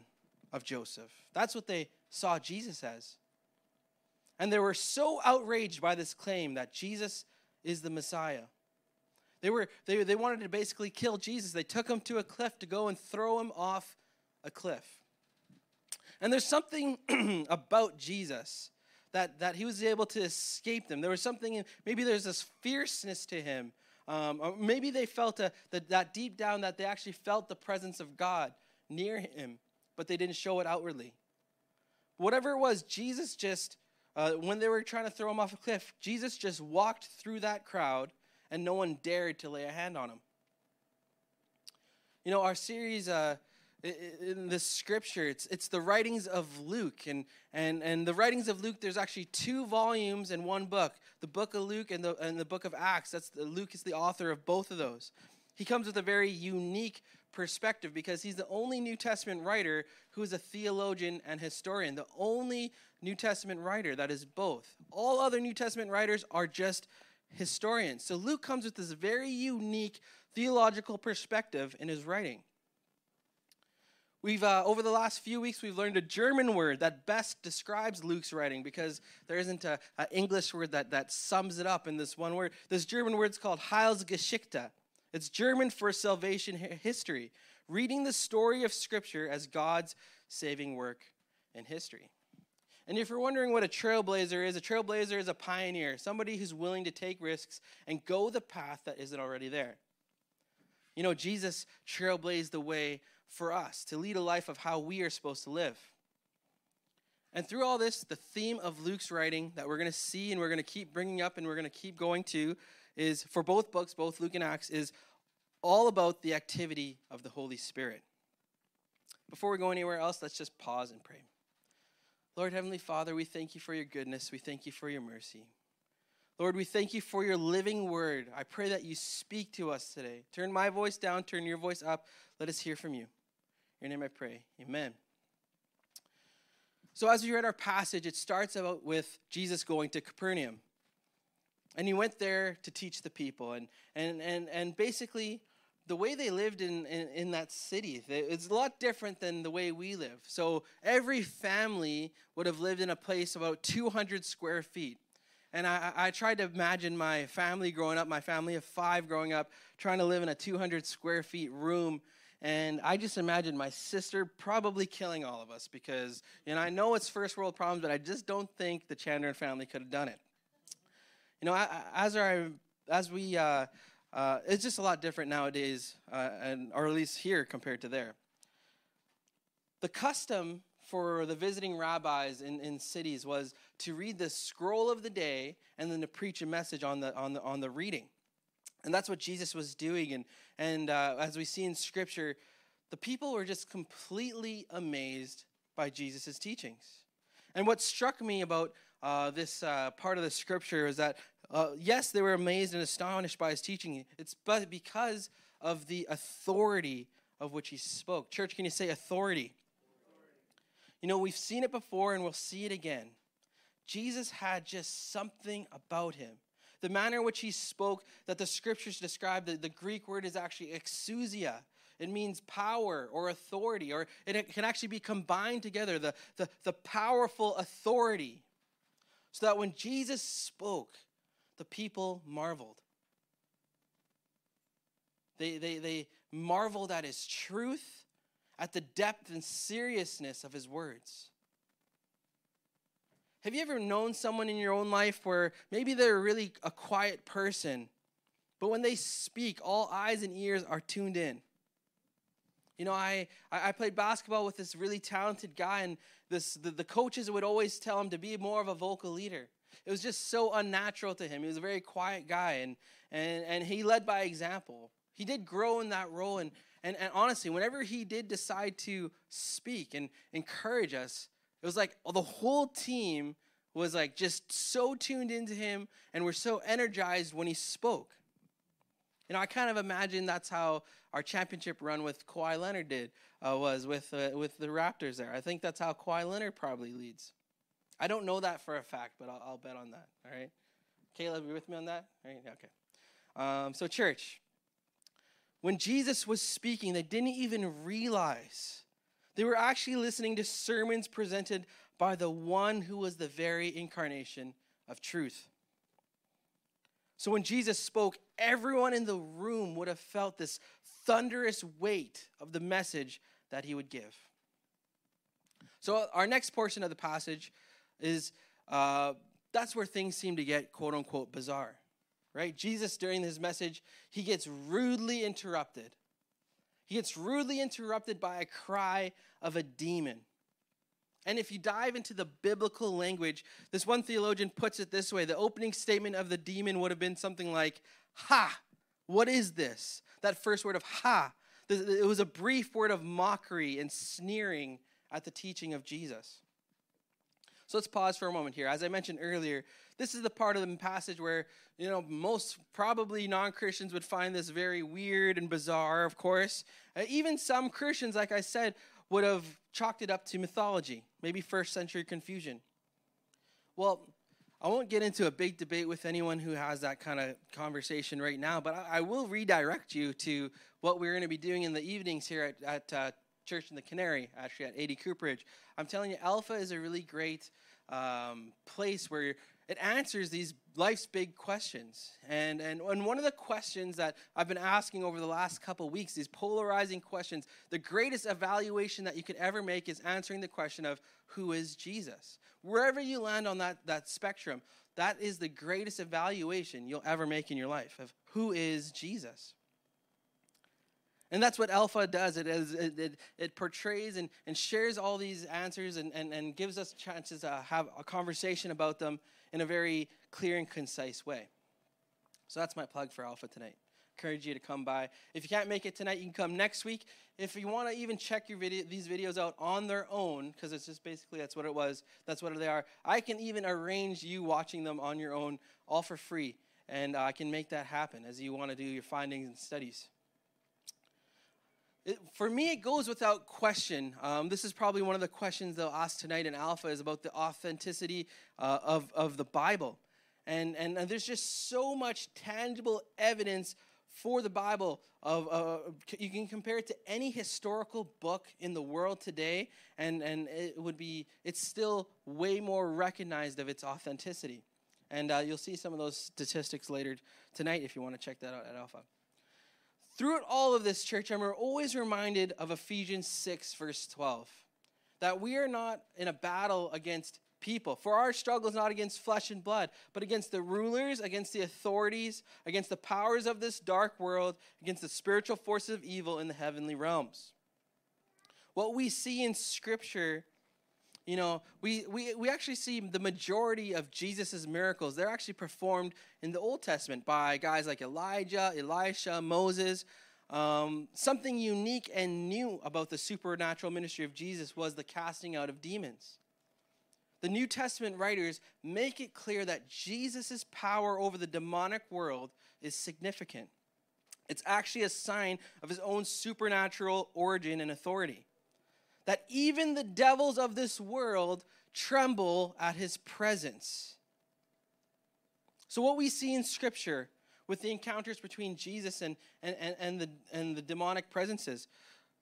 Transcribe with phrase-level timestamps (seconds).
[0.53, 1.11] of Joseph.
[1.33, 3.17] That's what they saw Jesus as.
[4.39, 7.25] And they were so outraged by this claim that Jesus
[7.65, 8.45] is the Messiah
[9.45, 11.53] they, were, they, they wanted to basically kill Jesus.
[11.53, 13.99] They took him to a cliff to go and throw him off
[14.43, 14.87] a cliff.
[16.23, 16.97] And there's something
[17.51, 18.71] about Jesus
[19.13, 21.03] that, that he was able to escape them.
[21.03, 23.73] There was something, maybe there's this fierceness to him.
[24.09, 27.55] Um, or maybe they felt a, that, that deep down that they actually felt the
[27.55, 28.55] presence of God
[28.89, 29.59] near him,
[29.95, 31.13] but they didn't show it outwardly.
[32.17, 33.77] Whatever it was, Jesus just,
[34.17, 37.41] uh, when they were trying to throw him off a cliff, Jesus just walked through
[37.41, 38.11] that crowd
[38.51, 40.19] and no one dared to lay a hand on him.
[42.25, 43.37] You know, our series uh,
[43.83, 47.07] in the scripture, it's, it's the writings of Luke.
[47.07, 51.29] And, and, and the writings of Luke, there's actually two volumes in one book the
[51.29, 53.11] book of Luke and the, and the book of Acts.
[53.11, 55.11] That's the, Luke is the author of both of those.
[55.55, 57.03] He comes with a very unique
[57.33, 62.07] perspective because he's the only New Testament writer who is a theologian and historian, the
[62.19, 64.77] only New Testament writer that is both.
[64.91, 66.89] All other New Testament writers are just
[67.31, 67.99] historian.
[67.99, 70.01] So Luke comes with this very unique
[70.35, 72.41] theological perspective in his writing.
[74.23, 78.03] We've uh, over the last few weeks we've learned a German word that best describes
[78.03, 79.79] Luke's writing because there isn't an
[80.11, 82.53] English word that, that sums it up in this one word.
[82.71, 84.71] This German word is called Heilsgeschichte.
[85.13, 87.33] It's German for salvation history,
[87.69, 89.95] reading the story of Scripture as God's
[90.29, 91.03] saving work
[91.55, 92.09] in history.
[92.87, 96.53] And if you're wondering what a trailblazer is, a trailblazer is a pioneer, somebody who's
[96.53, 99.77] willing to take risks and go the path that isn't already there.
[100.95, 105.01] You know, Jesus trailblazed the way for us to lead a life of how we
[105.01, 105.79] are supposed to live.
[107.33, 110.41] And through all this, the theme of Luke's writing that we're going to see and
[110.41, 112.57] we're going to keep bringing up and we're going to keep going to
[112.97, 114.93] is for both books, both Luke and Acts, is
[115.63, 118.03] all about the activity of the Holy Spirit.
[119.31, 121.25] Before we go anywhere else, let's just pause and pray.
[122.37, 124.33] Lord Heavenly Father, we thank you for your goodness.
[124.33, 125.47] We thank you for your mercy.
[126.39, 128.27] Lord, we thank you for your living word.
[128.37, 130.25] I pray that you speak to us today.
[130.33, 132.07] Turn my voice down, turn your voice up.
[132.41, 133.07] Let us hear from you.
[133.81, 134.43] In your name I pray.
[134.61, 134.95] Amen.
[136.93, 140.61] So, as we read our passage, it starts out with Jesus going to Capernaum.
[141.77, 143.53] And he went there to teach the people.
[143.53, 145.41] And, and, and, and basically,
[145.87, 149.51] the way they lived in, in, in, that city it's a lot different than the
[149.51, 150.19] way we live.
[150.23, 154.99] So every family would have lived in a place about 200 square feet.
[155.53, 159.33] And I, I tried to imagine my family growing up my family of five growing
[159.33, 162.01] up trying to live in a 200 square feet room.
[162.43, 166.71] And I just imagine my sister probably killing all of us because, you know, I
[166.71, 169.91] know it's first world problems, but I just don't think the Chandler family could have
[169.91, 170.19] done it.
[171.41, 172.49] You know, as our,
[172.89, 173.67] as we, uh,
[174.15, 177.89] uh, it's just a lot different nowadays, uh, and or at least here compared to
[177.89, 178.15] there.
[179.83, 185.03] The custom for the visiting rabbis in, in cities was to read the scroll of
[185.03, 188.07] the day and then to preach a message on the on the on the reading.
[188.85, 190.13] And that's what Jesus was doing.
[190.13, 190.25] And,
[190.59, 192.37] and uh, as we see in Scripture,
[192.91, 195.45] the people were just completely amazed
[195.75, 196.99] by Jesus' teachings.
[197.55, 201.17] And what struck me about uh, this uh, part of the Scripture is that,
[201.55, 204.05] uh, yes, they were amazed and astonished by his teaching.
[204.19, 205.31] It's but because
[205.61, 207.09] of the authority
[207.41, 208.31] of which he spoke.
[208.31, 209.55] Church, can you say authority?
[211.01, 213.07] You know, we've seen it before and we'll see it again.
[213.87, 216.37] Jesus had just something about him
[216.85, 220.37] the manner in which he spoke that the scriptures describe, the, the Greek word is
[220.37, 221.55] actually exousia.
[221.99, 226.75] It means power or authority, or it can actually be combined together the, the, the
[226.75, 228.43] powerful authority.
[229.33, 230.99] So that when Jesus spoke,
[231.59, 232.77] the people marveled.
[235.39, 238.05] They, they, they marveled at his truth,
[238.59, 241.31] at the depth and seriousness of his words.
[243.43, 247.25] Have you ever known someone in your own life where maybe they're really a quiet
[247.25, 247.89] person,
[248.59, 251.43] but when they speak, all eyes and ears are tuned in?
[252.79, 255.99] You know, I, I played basketball with this really talented guy, and
[256.31, 259.49] this, the, the coaches would always tell him to be more of a vocal leader.
[259.87, 261.43] It was just so unnatural to him.
[261.43, 262.77] He was a very quiet guy, and,
[263.11, 264.91] and, and he led by example.
[265.15, 266.51] He did grow in that role, and,
[266.83, 271.29] and, and honestly, whenever he did decide to speak and encourage us,
[271.63, 273.37] it was like the whole team
[273.75, 278.11] was like just so tuned into him and were so energized when he spoke.
[279.29, 283.11] You know, I kind of imagine that's how our championship run with Kawhi Leonard did
[283.41, 285.33] uh, was with uh, with the Raptors there.
[285.33, 287.33] I think that's how Kawhi Leonard probably leads.
[288.01, 290.09] I don't know that for a fact, but I'll, I'll bet on that.
[290.25, 290.51] All right,
[291.17, 292.07] Caleb, you with me on that?
[292.25, 292.69] All right, okay.
[293.37, 294.41] Um, so, church,
[295.61, 298.83] when Jesus was speaking, they didn't even realize
[299.37, 301.67] they were actually listening to sermons presented
[301.99, 304.55] by the one who was the very incarnation
[304.89, 305.49] of truth.
[307.17, 310.61] So when Jesus spoke, everyone in the room would have felt this
[311.07, 313.21] thunderous weight of the message
[313.51, 314.15] that he would give.
[315.81, 317.53] So, our next portion of the passage
[318.01, 318.33] is
[318.69, 319.15] uh,
[319.53, 321.77] that's where things seem to get quote unquote bizarre,
[322.35, 322.57] right?
[322.57, 325.93] Jesus, during his message, he gets rudely interrupted
[326.87, 330.21] he gets rudely interrupted by a cry of a demon.
[331.27, 335.25] And if you dive into the biblical language, this one theologian puts it this way
[335.25, 337.81] the opening statement of the demon would have been something like,
[338.15, 338.61] Ha,
[339.07, 340.03] what is this?
[340.21, 341.33] That first word of ha.
[341.69, 344.79] It was a brief word of mockery and sneering
[345.11, 346.41] at the teaching of Jesus.
[347.67, 348.67] So let's pause for a moment here.
[348.67, 349.65] As I mentioned earlier,
[349.99, 351.47] this is the part of the passage where,
[351.79, 356.65] you know, most probably non Christians would find this very weird and bizarre, of course.
[356.97, 358.75] Uh, even some Christians, like I said,
[359.11, 362.61] would have chalked it up to mythology, maybe first century confusion.
[363.77, 364.09] Well,
[364.61, 368.21] I won't get into a big debate with anyone who has that kind of conversation
[368.21, 371.65] right now, but I, I will redirect you to what we're going to be doing
[371.65, 373.11] in the evenings here at, at uh,
[373.45, 375.47] Church in the Canary, actually at 80 Cooperage.
[375.79, 377.51] I'm telling you, Alpha is a really great
[377.89, 379.35] um, place where
[379.69, 382.13] it answers these life's big questions.
[382.29, 385.89] And, and, and one of the questions that I've been asking over the last couple
[385.89, 390.49] weeks, these polarizing questions, the greatest evaluation that you could ever make is answering the
[390.49, 392.39] question of who is Jesus?
[392.63, 394.63] Wherever you land on that, that spectrum,
[394.97, 399.55] that is the greatest evaluation you'll ever make in your life of who is Jesus.
[401.35, 402.37] And that's what Alpha does.
[402.37, 406.55] It, is, it, it, it, portrays and, and shares all these answers and, and, and
[406.55, 409.19] gives us chances to have a conversation about them
[409.53, 411.49] in a very clear and concise way.
[412.47, 413.75] So that's my plug for Alpha tonight.
[414.17, 415.09] Encourage you to come by.
[415.35, 417.05] If you can't make it tonight, you can come next week.
[417.37, 420.73] If you want to even check your video, these videos out on their own, because
[420.73, 422.85] it's just basically that's what it was, that's what they are.
[423.05, 426.55] I can even arrange you watching them on your own, all for free,
[426.89, 429.59] and uh, I can make that happen as you want to do your findings and
[429.59, 430.07] studies.
[432.05, 434.15] It, for me, it goes without question.
[434.21, 437.23] Um, this is probably one of the questions they'll ask tonight in Alpha is about
[437.23, 439.99] the authenticity uh, of, of the Bible.
[440.47, 443.77] And, and, and, there's just so much tangible evidence
[444.09, 445.01] for the Bible.
[445.23, 445.79] Of uh,
[446.19, 450.77] You can compare it to any historical book in the world today, and, and it
[450.77, 454.63] would be, it's still way more recognized of its authenticity.
[455.11, 457.17] And uh, you'll see some of those statistics later
[457.55, 459.01] tonight if you want to check that out at Alpha
[460.17, 464.49] throughout all of this, church, I'm always reminded of Ephesians 6, verse 12,
[465.21, 467.97] that we are not in a battle against people.
[467.97, 471.63] For our struggle is not against flesh and blood, but against the rulers, against the
[471.63, 476.49] authorities, against the powers of this dark world, against the spiritual forces of evil in
[476.49, 477.53] the heavenly realms.
[478.75, 480.45] What we see in Scripture
[481.27, 486.15] you know, we, we, we actually see the majority of Jesus' miracles, they're actually performed
[486.43, 490.05] in the Old Testament by guys like Elijah, Elisha, Moses.
[490.51, 495.71] Um, something unique and new about the supernatural ministry of Jesus was the casting out
[495.71, 496.39] of demons.
[497.41, 502.51] The New Testament writers make it clear that Jesus' power over the demonic world
[502.83, 503.69] is significant.
[504.51, 508.47] It's actually a sign of his own supernatural origin and authority
[509.27, 514.17] that even the devils of this world tremble at his presence.
[515.89, 517.29] So, what we see in Scripture
[517.67, 521.89] with the encounters between Jesus and, and, and, and, the, and the demonic presences,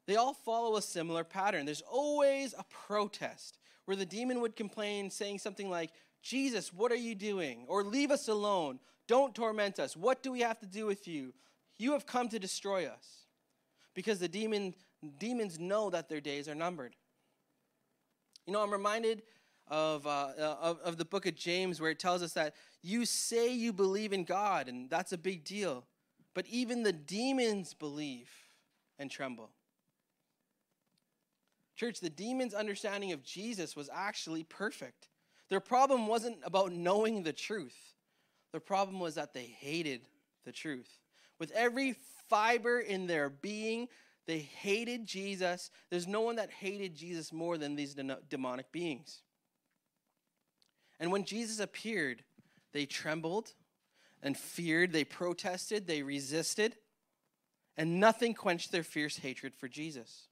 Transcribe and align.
they 0.06 0.16
all 0.16 0.34
follow 0.34 0.76
a 0.76 0.82
similar 0.82 1.22
pattern. 1.22 1.64
There's 1.64 1.82
always 1.82 2.54
a 2.58 2.64
protest 2.64 3.58
where 3.84 3.96
the 3.96 4.06
demon 4.06 4.40
would 4.40 4.56
complain, 4.56 5.10
saying 5.10 5.38
something 5.38 5.68
like, 5.70 5.90
Jesus, 6.22 6.72
what 6.72 6.92
are 6.92 6.96
you 6.96 7.14
doing? 7.14 7.64
Or 7.68 7.84
leave 7.84 8.10
us 8.10 8.28
alone. 8.28 8.78
Don't 9.06 9.34
torment 9.34 9.78
us. 9.78 9.96
What 9.96 10.22
do 10.22 10.32
we 10.32 10.40
have 10.40 10.58
to 10.60 10.66
do 10.66 10.86
with 10.86 11.06
you? 11.06 11.34
You 11.76 11.92
have 11.92 12.06
come 12.06 12.28
to 12.28 12.38
destroy 12.38 12.86
us. 12.86 13.26
Because 13.94 14.18
the 14.18 14.28
demon 14.28 14.74
demons 15.18 15.58
know 15.58 15.90
that 15.90 16.08
their 16.08 16.20
days 16.20 16.48
are 16.48 16.54
numbered. 16.54 16.94
You 18.46 18.52
know, 18.52 18.62
I'm 18.62 18.72
reminded 18.72 19.22
of, 19.68 20.06
uh, 20.06 20.30
uh, 20.38 20.56
of, 20.60 20.78
of 20.80 20.96
the 20.96 21.04
book 21.04 21.26
of 21.26 21.34
James 21.34 21.80
where 21.80 21.90
it 21.90 21.98
tells 21.98 22.22
us 22.22 22.32
that 22.34 22.54
you 22.82 23.04
say 23.04 23.52
you 23.52 23.72
believe 23.72 24.12
in 24.12 24.24
God, 24.24 24.68
and 24.68 24.90
that's 24.90 25.12
a 25.12 25.18
big 25.18 25.44
deal. 25.44 25.84
But 26.34 26.46
even 26.48 26.82
the 26.82 26.92
demons 26.92 27.74
believe 27.74 28.30
and 28.98 29.10
tremble. 29.10 29.50
Church, 31.76 32.00
the 32.00 32.10
demons' 32.10 32.54
understanding 32.54 33.12
of 33.12 33.22
Jesus 33.22 33.74
was 33.74 33.90
actually 33.92 34.44
perfect. 34.44 35.08
Their 35.48 35.60
problem 35.60 36.06
wasn't 36.06 36.38
about 36.44 36.72
knowing 36.72 37.22
the 37.22 37.32
truth, 37.32 37.76
their 38.52 38.60
problem 38.60 39.00
was 39.00 39.14
that 39.14 39.32
they 39.32 39.44
hated 39.44 40.02
the 40.44 40.52
truth. 40.52 40.98
With 41.38 41.50
every 41.52 41.96
fiber 42.28 42.78
in 42.80 43.06
their 43.06 43.30
being, 43.30 43.88
they 44.26 44.38
hated 44.38 45.06
Jesus. 45.06 45.70
There's 45.90 46.06
no 46.06 46.20
one 46.20 46.36
that 46.36 46.50
hated 46.50 46.94
Jesus 46.94 47.32
more 47.32 47.58
than 47.58 47.74
these 47.74 47.96
demonic 48.28 48.70
beings. 48.70 49.22
And 51.00 51.10
when 51.10 51.24
Jesus 51.24 51.58
appeared, 51.58 52.22
they 52.72 52.86
trembled 52.86 53.54
and 54.22 54.36
feared. 54.36 54.92
They 54.92 55.04
protested. 55.04 55.86
They 55.86 56.02
resisted. 56.02 56.76
And 57.76 57.98
nothing 57.98 58.34
quenched 58.34 58.70
their 58.70 58.84
fierce 58.84 59.16
hatred 59.16 59.54
for 59.54 59.66
Jesus. 59.66 60.28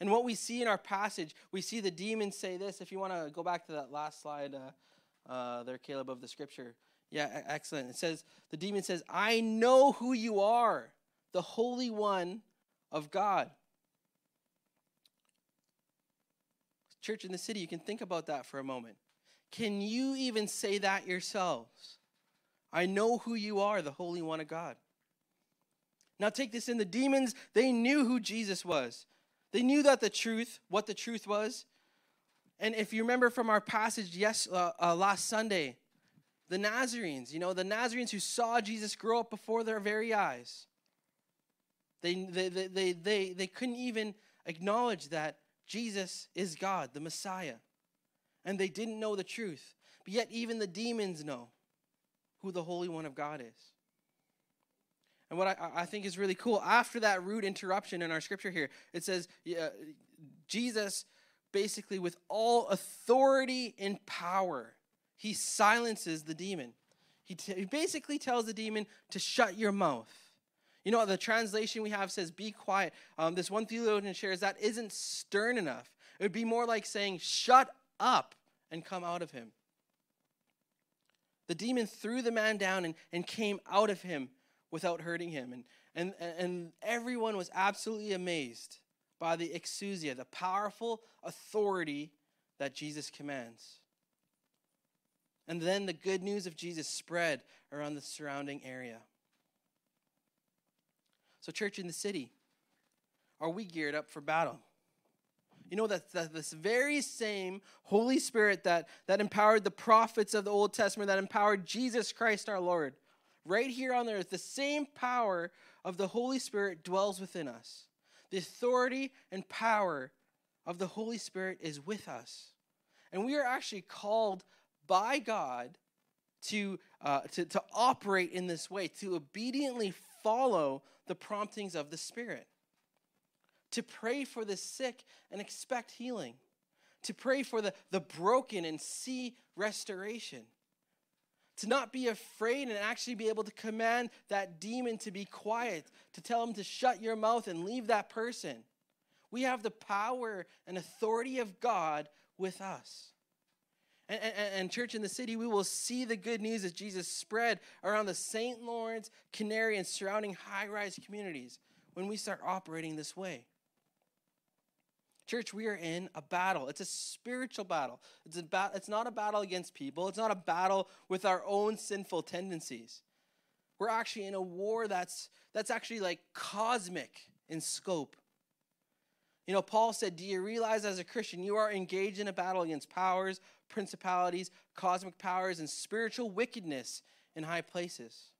And 0.00 0.10
what 0.10 0.24
we 0.24 0.34
see 0.34 0.60
in 0.60 0.68
our 0.68 0.78
passage, 0.78 1.34
we 1.52 1.60
see 1.62 1.80
the 1.80 1.90
demons 1.90 2.36
say 2.36 2.56
this. 2.56 2.80
If 2.80 2.92
you 2.92 2.98
want 2.98 3.12
to 3.12 3.30
go 3.32 3.42
back 3.42 3.66
to 3.66 3.72
that 3.72 3.92
last 3.92 4.20
slide 4.20 4.54
uh, 4.54 5.32
uh, 5.32 5.62
there, 5.62 5.78
Caleb, 5.78 6.10
of 6.10 6.20
the 6.20 6.28
scripture. 6.28 6.74
Yeah, 7.10 7.42
excellent. 7.46 7.88
It 7.88 7.96
says, 7.96 8.24
the 8.50 8.56
demon 8.56 8.82
says, 8.82 9.02
I 9.08 9.40
know 9.40 9.92
who 9.92 10.12
you 10.12 10.40
are, 10.40 10.92
the 11.32 11.42
Holy 11.42 11.90
One 11.90 12.40
of 12.92 13.10
God. 13.10 13.50
Church 17.00 17.24
in 17.24 17.32
the 17.32 17.38
city, 17.38 17.58
you 17.58 17.66
can 17.66 17.80
think 17.80 18.00
about 18.00 18.26
that 18.26 18.46
for 18.46 18.60
a 18.60 18.64
moment. 18.64 18.96
Can 19.50 19.80
you 19.80 20.14
even 20.14 20.46
say 20.46 20.78
that 20.78 21.06
yourselves? 21.06 21.98
I 22.72 22.86
know 22.86 23.18
who 23.18 23.34
you 23.34 23.60
are, 23.60 23.82
the 23.82 23.90
Holy 23.90 24.22
One 24.22 24.40
of 24.40 24.46
God. 24.46 24.76
Now 26.20 26.30
take 26.30 26.52
this 26.52 26.68
in 26.68 26.78
the 26.78 26.84
demons, 26.84 27.34
they 27.54 27.72
knew 27.72 28.06
who 28.06 28.20
Jesus 28.20 28.64
was. 28.64 29.06
They 29.52 29.62
knew 29.62 29.82
that 29.82 30.00
the 30.00 30.08
truth, 30.08 30.60
what 30.68 30.86
the 30.86 30.94
truth 30.94 31.26
was. 31.26 31.66
And 32.60 32.76
if 32.76 32.92
you 32.92 33.02
remember 33.02 33.28
from 33.28 33.50
our 33.50 33.60
passage 33.60 34.16
yes 34.16 34.46
uh, 34.50 34.70
uh, 34.80 34.94
last 34.94 35.28
Sunday, 35.28 35.76
the 36.48 36.58
Nazarenes, 36.58 37.34
you 37.34 37.40
know, 37.40 37.52
the 37.52 37.64
Nazarenes 37.64 38.12
who 38.12 38.20
saw 38.20 38.60
Jesus 38.60 38.94
grow 38.94 39.20
up 39.20 39.30
before 39.30 39.64
their 39.64 39.80
very 39.80 40.14
eyes. 40.14 40.66
They, 42.02 42.14
they, 42.14 42.48
they, 42.48 42.92
they, 42.92 43.32
they, 43.32 43.46
couldn't 43.46 43.76
even 43.76 44.14
acknowledge 44.44 45.08
that 45.10 45.38
Jesus 45.66 46.28
is 46.34 46.56
God, 46.56 46.90
the 46.92 47.00
Messiah. 47.00 47.56
And 48.44 48.58
they 48.58 48.68
didn't 48.68 48.98
know 48.98 49.14
the 49.14 49.24
truth. 49.24 49.74
But 50.04 50.12
yet, 50.12 50.28
even 50.30 50.58
the 50.58 50.66
demons 50.66 51.24
know 51.24 51.48
who 52.42 52.50
the 52.50 52.64
Holy 52.64 52.88
One 52.88 53.06
of 53.06 53.14
God 53.14 53.40
is. 53.40 53.54
And 55.30 55.38
what 55.38 55.46
I, 55.46 55.70
I 55.76 55.86
think 55.86 56.04
is 56.04 56.18
really 56.18 56.34
cool, 56.34 56.60
after 56.60 57.00
that 57.00 57.24
rude 57.24 57.44
interruption 57.44 58.02
in 58.02 58.10
our 58.10 58.20
scripture 58.20 58.50
here, 58.50 58.68
it 58.92 59.04
says 59.04 59.28
Jesus, 60.46 61.04
basically, 61.52 61.98
with 61.98 62.16
all 62.28 62.66
authority 62.68 63.74
and 63.78 64.04
power, 64.06 64.74
he 65.16 65.32
silences 65.32 66.24
the 66.24 66.34
demon. 66.34 66.74
He, 67.24 67.36
t- 67.36 67.54
he 67.54 67.64
basically 67.64 68.18
tells 68.18 68.44
the 68.44 68.52
demon 68.52 68.86
to 69.10 69.18
shut 69.18 69.56
your 69.56 69.72
mouth. 69.72 70.12
You 70.84 70.92
know, 70.92 71.06
the 71.06 71.16
translation 71.16 71.82
we 71.82 71.90
have 71.90 72.10
says, 72.10 72.30
be 72.30 72.50
quiet. 72.50 72.92
Um, 73.18 73.34
this 73.34 73.50
one 73.50 73.66
theologian 73.66 74.14
shares 74.14 74.40
that 74.40 74.56
isn't 74.60 74.92
stern 74.92 75.56
enough. 75.56 75.90
It 76.18 76.24
would 76.24 76.32
be 76.32 76.44
more 76.44 76.66
like 76.66 76.86
saying, 76.86 77.18
shut 77.18 77.70
up 78.00 78.34
and 78.70 78.84
come 78.84 79.04
out 79.04 79.22
of 79.22 79.30
him. 79.30 79.52
The 81.48 81.54
demon 81.54 81.86
threw 81.86 82.22
the 82.22 82.32
man 82.32 82.56
down 82.56 82.84
and, 82.84 82.94
and 83.12 83.26
came 83.26 83.60
out 83.70 83.90
of 83.90 84.02
him 84.02 84.30
without 84.70 85.02
hurting 85.02 85.30
him. 85.30 85.52
And, 85.52 85.64
and, 85.94 86.14
and 86.38 86.72
everyone 86.82 87.36
was 87.36 87.50
absolutely 87.54 88.12
amazed 88.12 88.78
by 89.20 89.36
the 89.36 89.50
exousia, 89.50 90.16
the 90.16 90.24
powerful 90.24 91.00
authority 91.22 92.10
that 92.58 92.74
Jesus 92.74 93.10
commands. 93.10 93.78
And 95.46 95.60
then 95.60 95.86
the 95.86 95.92
good 95.92 96.22
news 96.22 96.46
of 96.46 96.56
Jesus 96.56 96.88
spread 96.88 97.42
around 97.72 97.94
the 97.94 98.00
surrounding 98.00 98.62
area. 98.64 98.98
So, 101.42 101.50
church 101.50 101.80
in 101.80 101.88
the 101.88 101.92
city, 101.92 102.30
are 103.40 103.50
we 103.50 103.64
geared 103.64 103.96
up 103.96 104.08
for 104.08 104.20
battle? 104.20 104.60
You 105.68 105.76
know 105.76 105.88
that, 105.88 106.12
that 106.12 106.32
this 106.32 106.52
very 106.52 107.00
same 107.00 107.62
Holy 107.82 108.20
Spirit 108.20 108.62
that, 108.64 108.88
that 109.08 109.20
empowered 109.20 109.64
the 109.64 109.70
prophets 109.70 110.34
of 110.34 110.44
the 110.44 110.52
Old 110.52 110.72
Testament, 110.72 111.08
that 111.08 111.18
empowered 111.18 111.66
Jesus 111.66 112.12
Christ 112.12 112.48
our 112.48 112.60
Lord, 112.60 112.94
right 113.44 113.68
here 113.68 113.92
on 113.92 114.08
earth, 114.08 114.30
the 114.30 114.38
same 114.38 114.86
power 114.86 115.50
of 115.84 115.96
the 115.96 116.06
Holy 116.06 116.38
Spirit 116.38 116.84
dwells 116.84 117.20
within 117.20 117.48
us. 117.48 117.86
The 118.30 118.38
authority 118.38 119.12
and 119.32 119.48
power 119.48 120.12
of 120.64 120.78
the 120.78 120.86
Holy 120.86 121.18
Spirit 121.18 121.58
is 121.60 121.84
with 121.84 122.06
us. 122.06 122.52
And 123.12 123.26
we 123.26 123.34
are 123.34 123.44
actually 123.44 123.82
called 123.82 124.44
by 124.86 125.18
God 125.18 125.76
to, 126.44 126.78
uh, 127.00 127.22
to, 127.32 127.44
to 127.46 127.62
operate 127.72 128.30
in 128.30 128.46
this 128.46 128.70
way, 128.70 128.86
to 129.00 129.16
obediently 129.16 129.92
follow 130.22 130.82
the 131.12 131.16
promptings 131.16 131.74
of 131.74 131.90
the 131.90 131.98
Spirit, 131.98 132.46
to 133.70 133.82
pray 133.82 134.24
for 134.24 134.46
the 134.46 134.56
sick 134.56 135.04
and 135.30 135.42
expect 135.42 135.90
healing, 135.90 136.32
to 137.02 137.12
pray 137.12 137.42
for 137.42 137.60
the, 137.60 137.74
the 137.90 138.00
broken 138.00 138.64
and 138.64 138.80
see 138.80 139.36
restoration, 139.54 140.40
to 141.58 141.68
not 141.68 141.92
be 141.92 142.08
afraid 142.08 142.68
and 142.68 142.78
actually 142.78 143.14
be 143.14 143.28
able 143.28 143.44
to 143.44 143.52
command 143.52 144.08
that 144.30 144.58
demon 144.58 144.96
to 144.96 145.10
be 145.10 145.26
quiet, 145.26 145.84
to 146.14 146.22
tell 146.22 146.42
him 146.42 146.54
to 146.54 146.64
shut 146.64 147.02
your 147.02 147.14
mouth 147.14 147.46
and 147.46 147.66
leave 147.66 147.88
that 147.88 148.08
person. 148.08 148.64
We 149.30 149.42
have 149.42 149.62
the 149.62 149.70
power 149.70 150.46
and 150.66 150.78
authority 150.78 151.40
of 151.40 151.60
God 151.60 152.08
with 152.38 152.62
us. 152.62 153.11
And, 154.12 154.20
and, 154.22 154.54
and, 154.54 154.70
church 154.70 154.94
in 154.94 155.00
the 155.00 155.08
city, 155.08 155.36
we 155.36 155.46
will 155.46 155.64
see 155.64 156.04
the 156.04 156.16
good 156.16 156.42
news 156.42 156.66
as 156.66 156.72
Jesus 156.72 157.08
spread 157.08 157.60
around 157.82 158.04
the 158.04 158.14
St. 158.14 158.62
Lawrence, 158.62 159.10
Canary, 159.32 159.78
and 159.78 159.86
surrounding 159.86 160.34
high 160.34 160.66
rise 160.66 161.00
communities 161.02 161.58
when 161.94 162.08
we 162.08 162.18
start 162.18 162.40
operating 162.44 162.94
this 162.94 163.16
way. 163.16 163.46
Church, 165.26 165.54
we 165.54 165.66
are 165.66 165.76
in 165.76 166.10
a 166.14 166.20
battle. 166.20 166.68
It's 166.68 166.82
a 166.82 166.84
spiritual 166.84 167.64
battle. 167.64 168.00
It's, 168.26 168.36
a 168.36 168.42
ba- 168.42 168.72
it's 168.74 168.88
not 168.88 169.06
a 169.06 169.10
battle 169.10 169.40
against 169.40 169.72
people, 169.72 170.08
it's 170.08 170.18
not 170.18 170.30
a 170.30 170.36
battle 170.36 170.90
with 171.08 171.24
our 171.24 171.42
own 171.46 171.78
sinful 171.78 172.22
tendencies. 172.24 173.00
we're 173.78 173.88
actually 173.88 174.26
in 174.26 174.34
a 174.34 174.42
war 174.42 174.88
that's 174.88 175.30
that's 175.54 175.70
actually 175.70 176.00
like 176.00 176.20
cosmic 176.34 177.12
in 177.48 177.62
scope. 177.62 178.14
You 179.46 179.54
know, 179.54 179.62
Paul 179.62 179.92
said, 179.92 180.16
Do 180.16 180.24
you 180.24 180.40
realize 180.40 180.84
as 180.84 180.98
a 180.98 181.04
Christian 181.04 181.42
you 181.42 181.56
are 181.56 181.72
engaged 181.72 182.20
in 182.20 182.28
a 182.28 182.32
battle 182.32 182.62
against 182.62 182.90
powers, 182.90 183.40
principalities, 183.68 184.50
cosmic 184.74 185.18
powers, 185.18 185.58
and 185.58 185.68
spiritual 185.68 186.30
wickedness 186.30 187.02
in 187.34 187.42
high 187.42 187.62
places? 187.62 188.30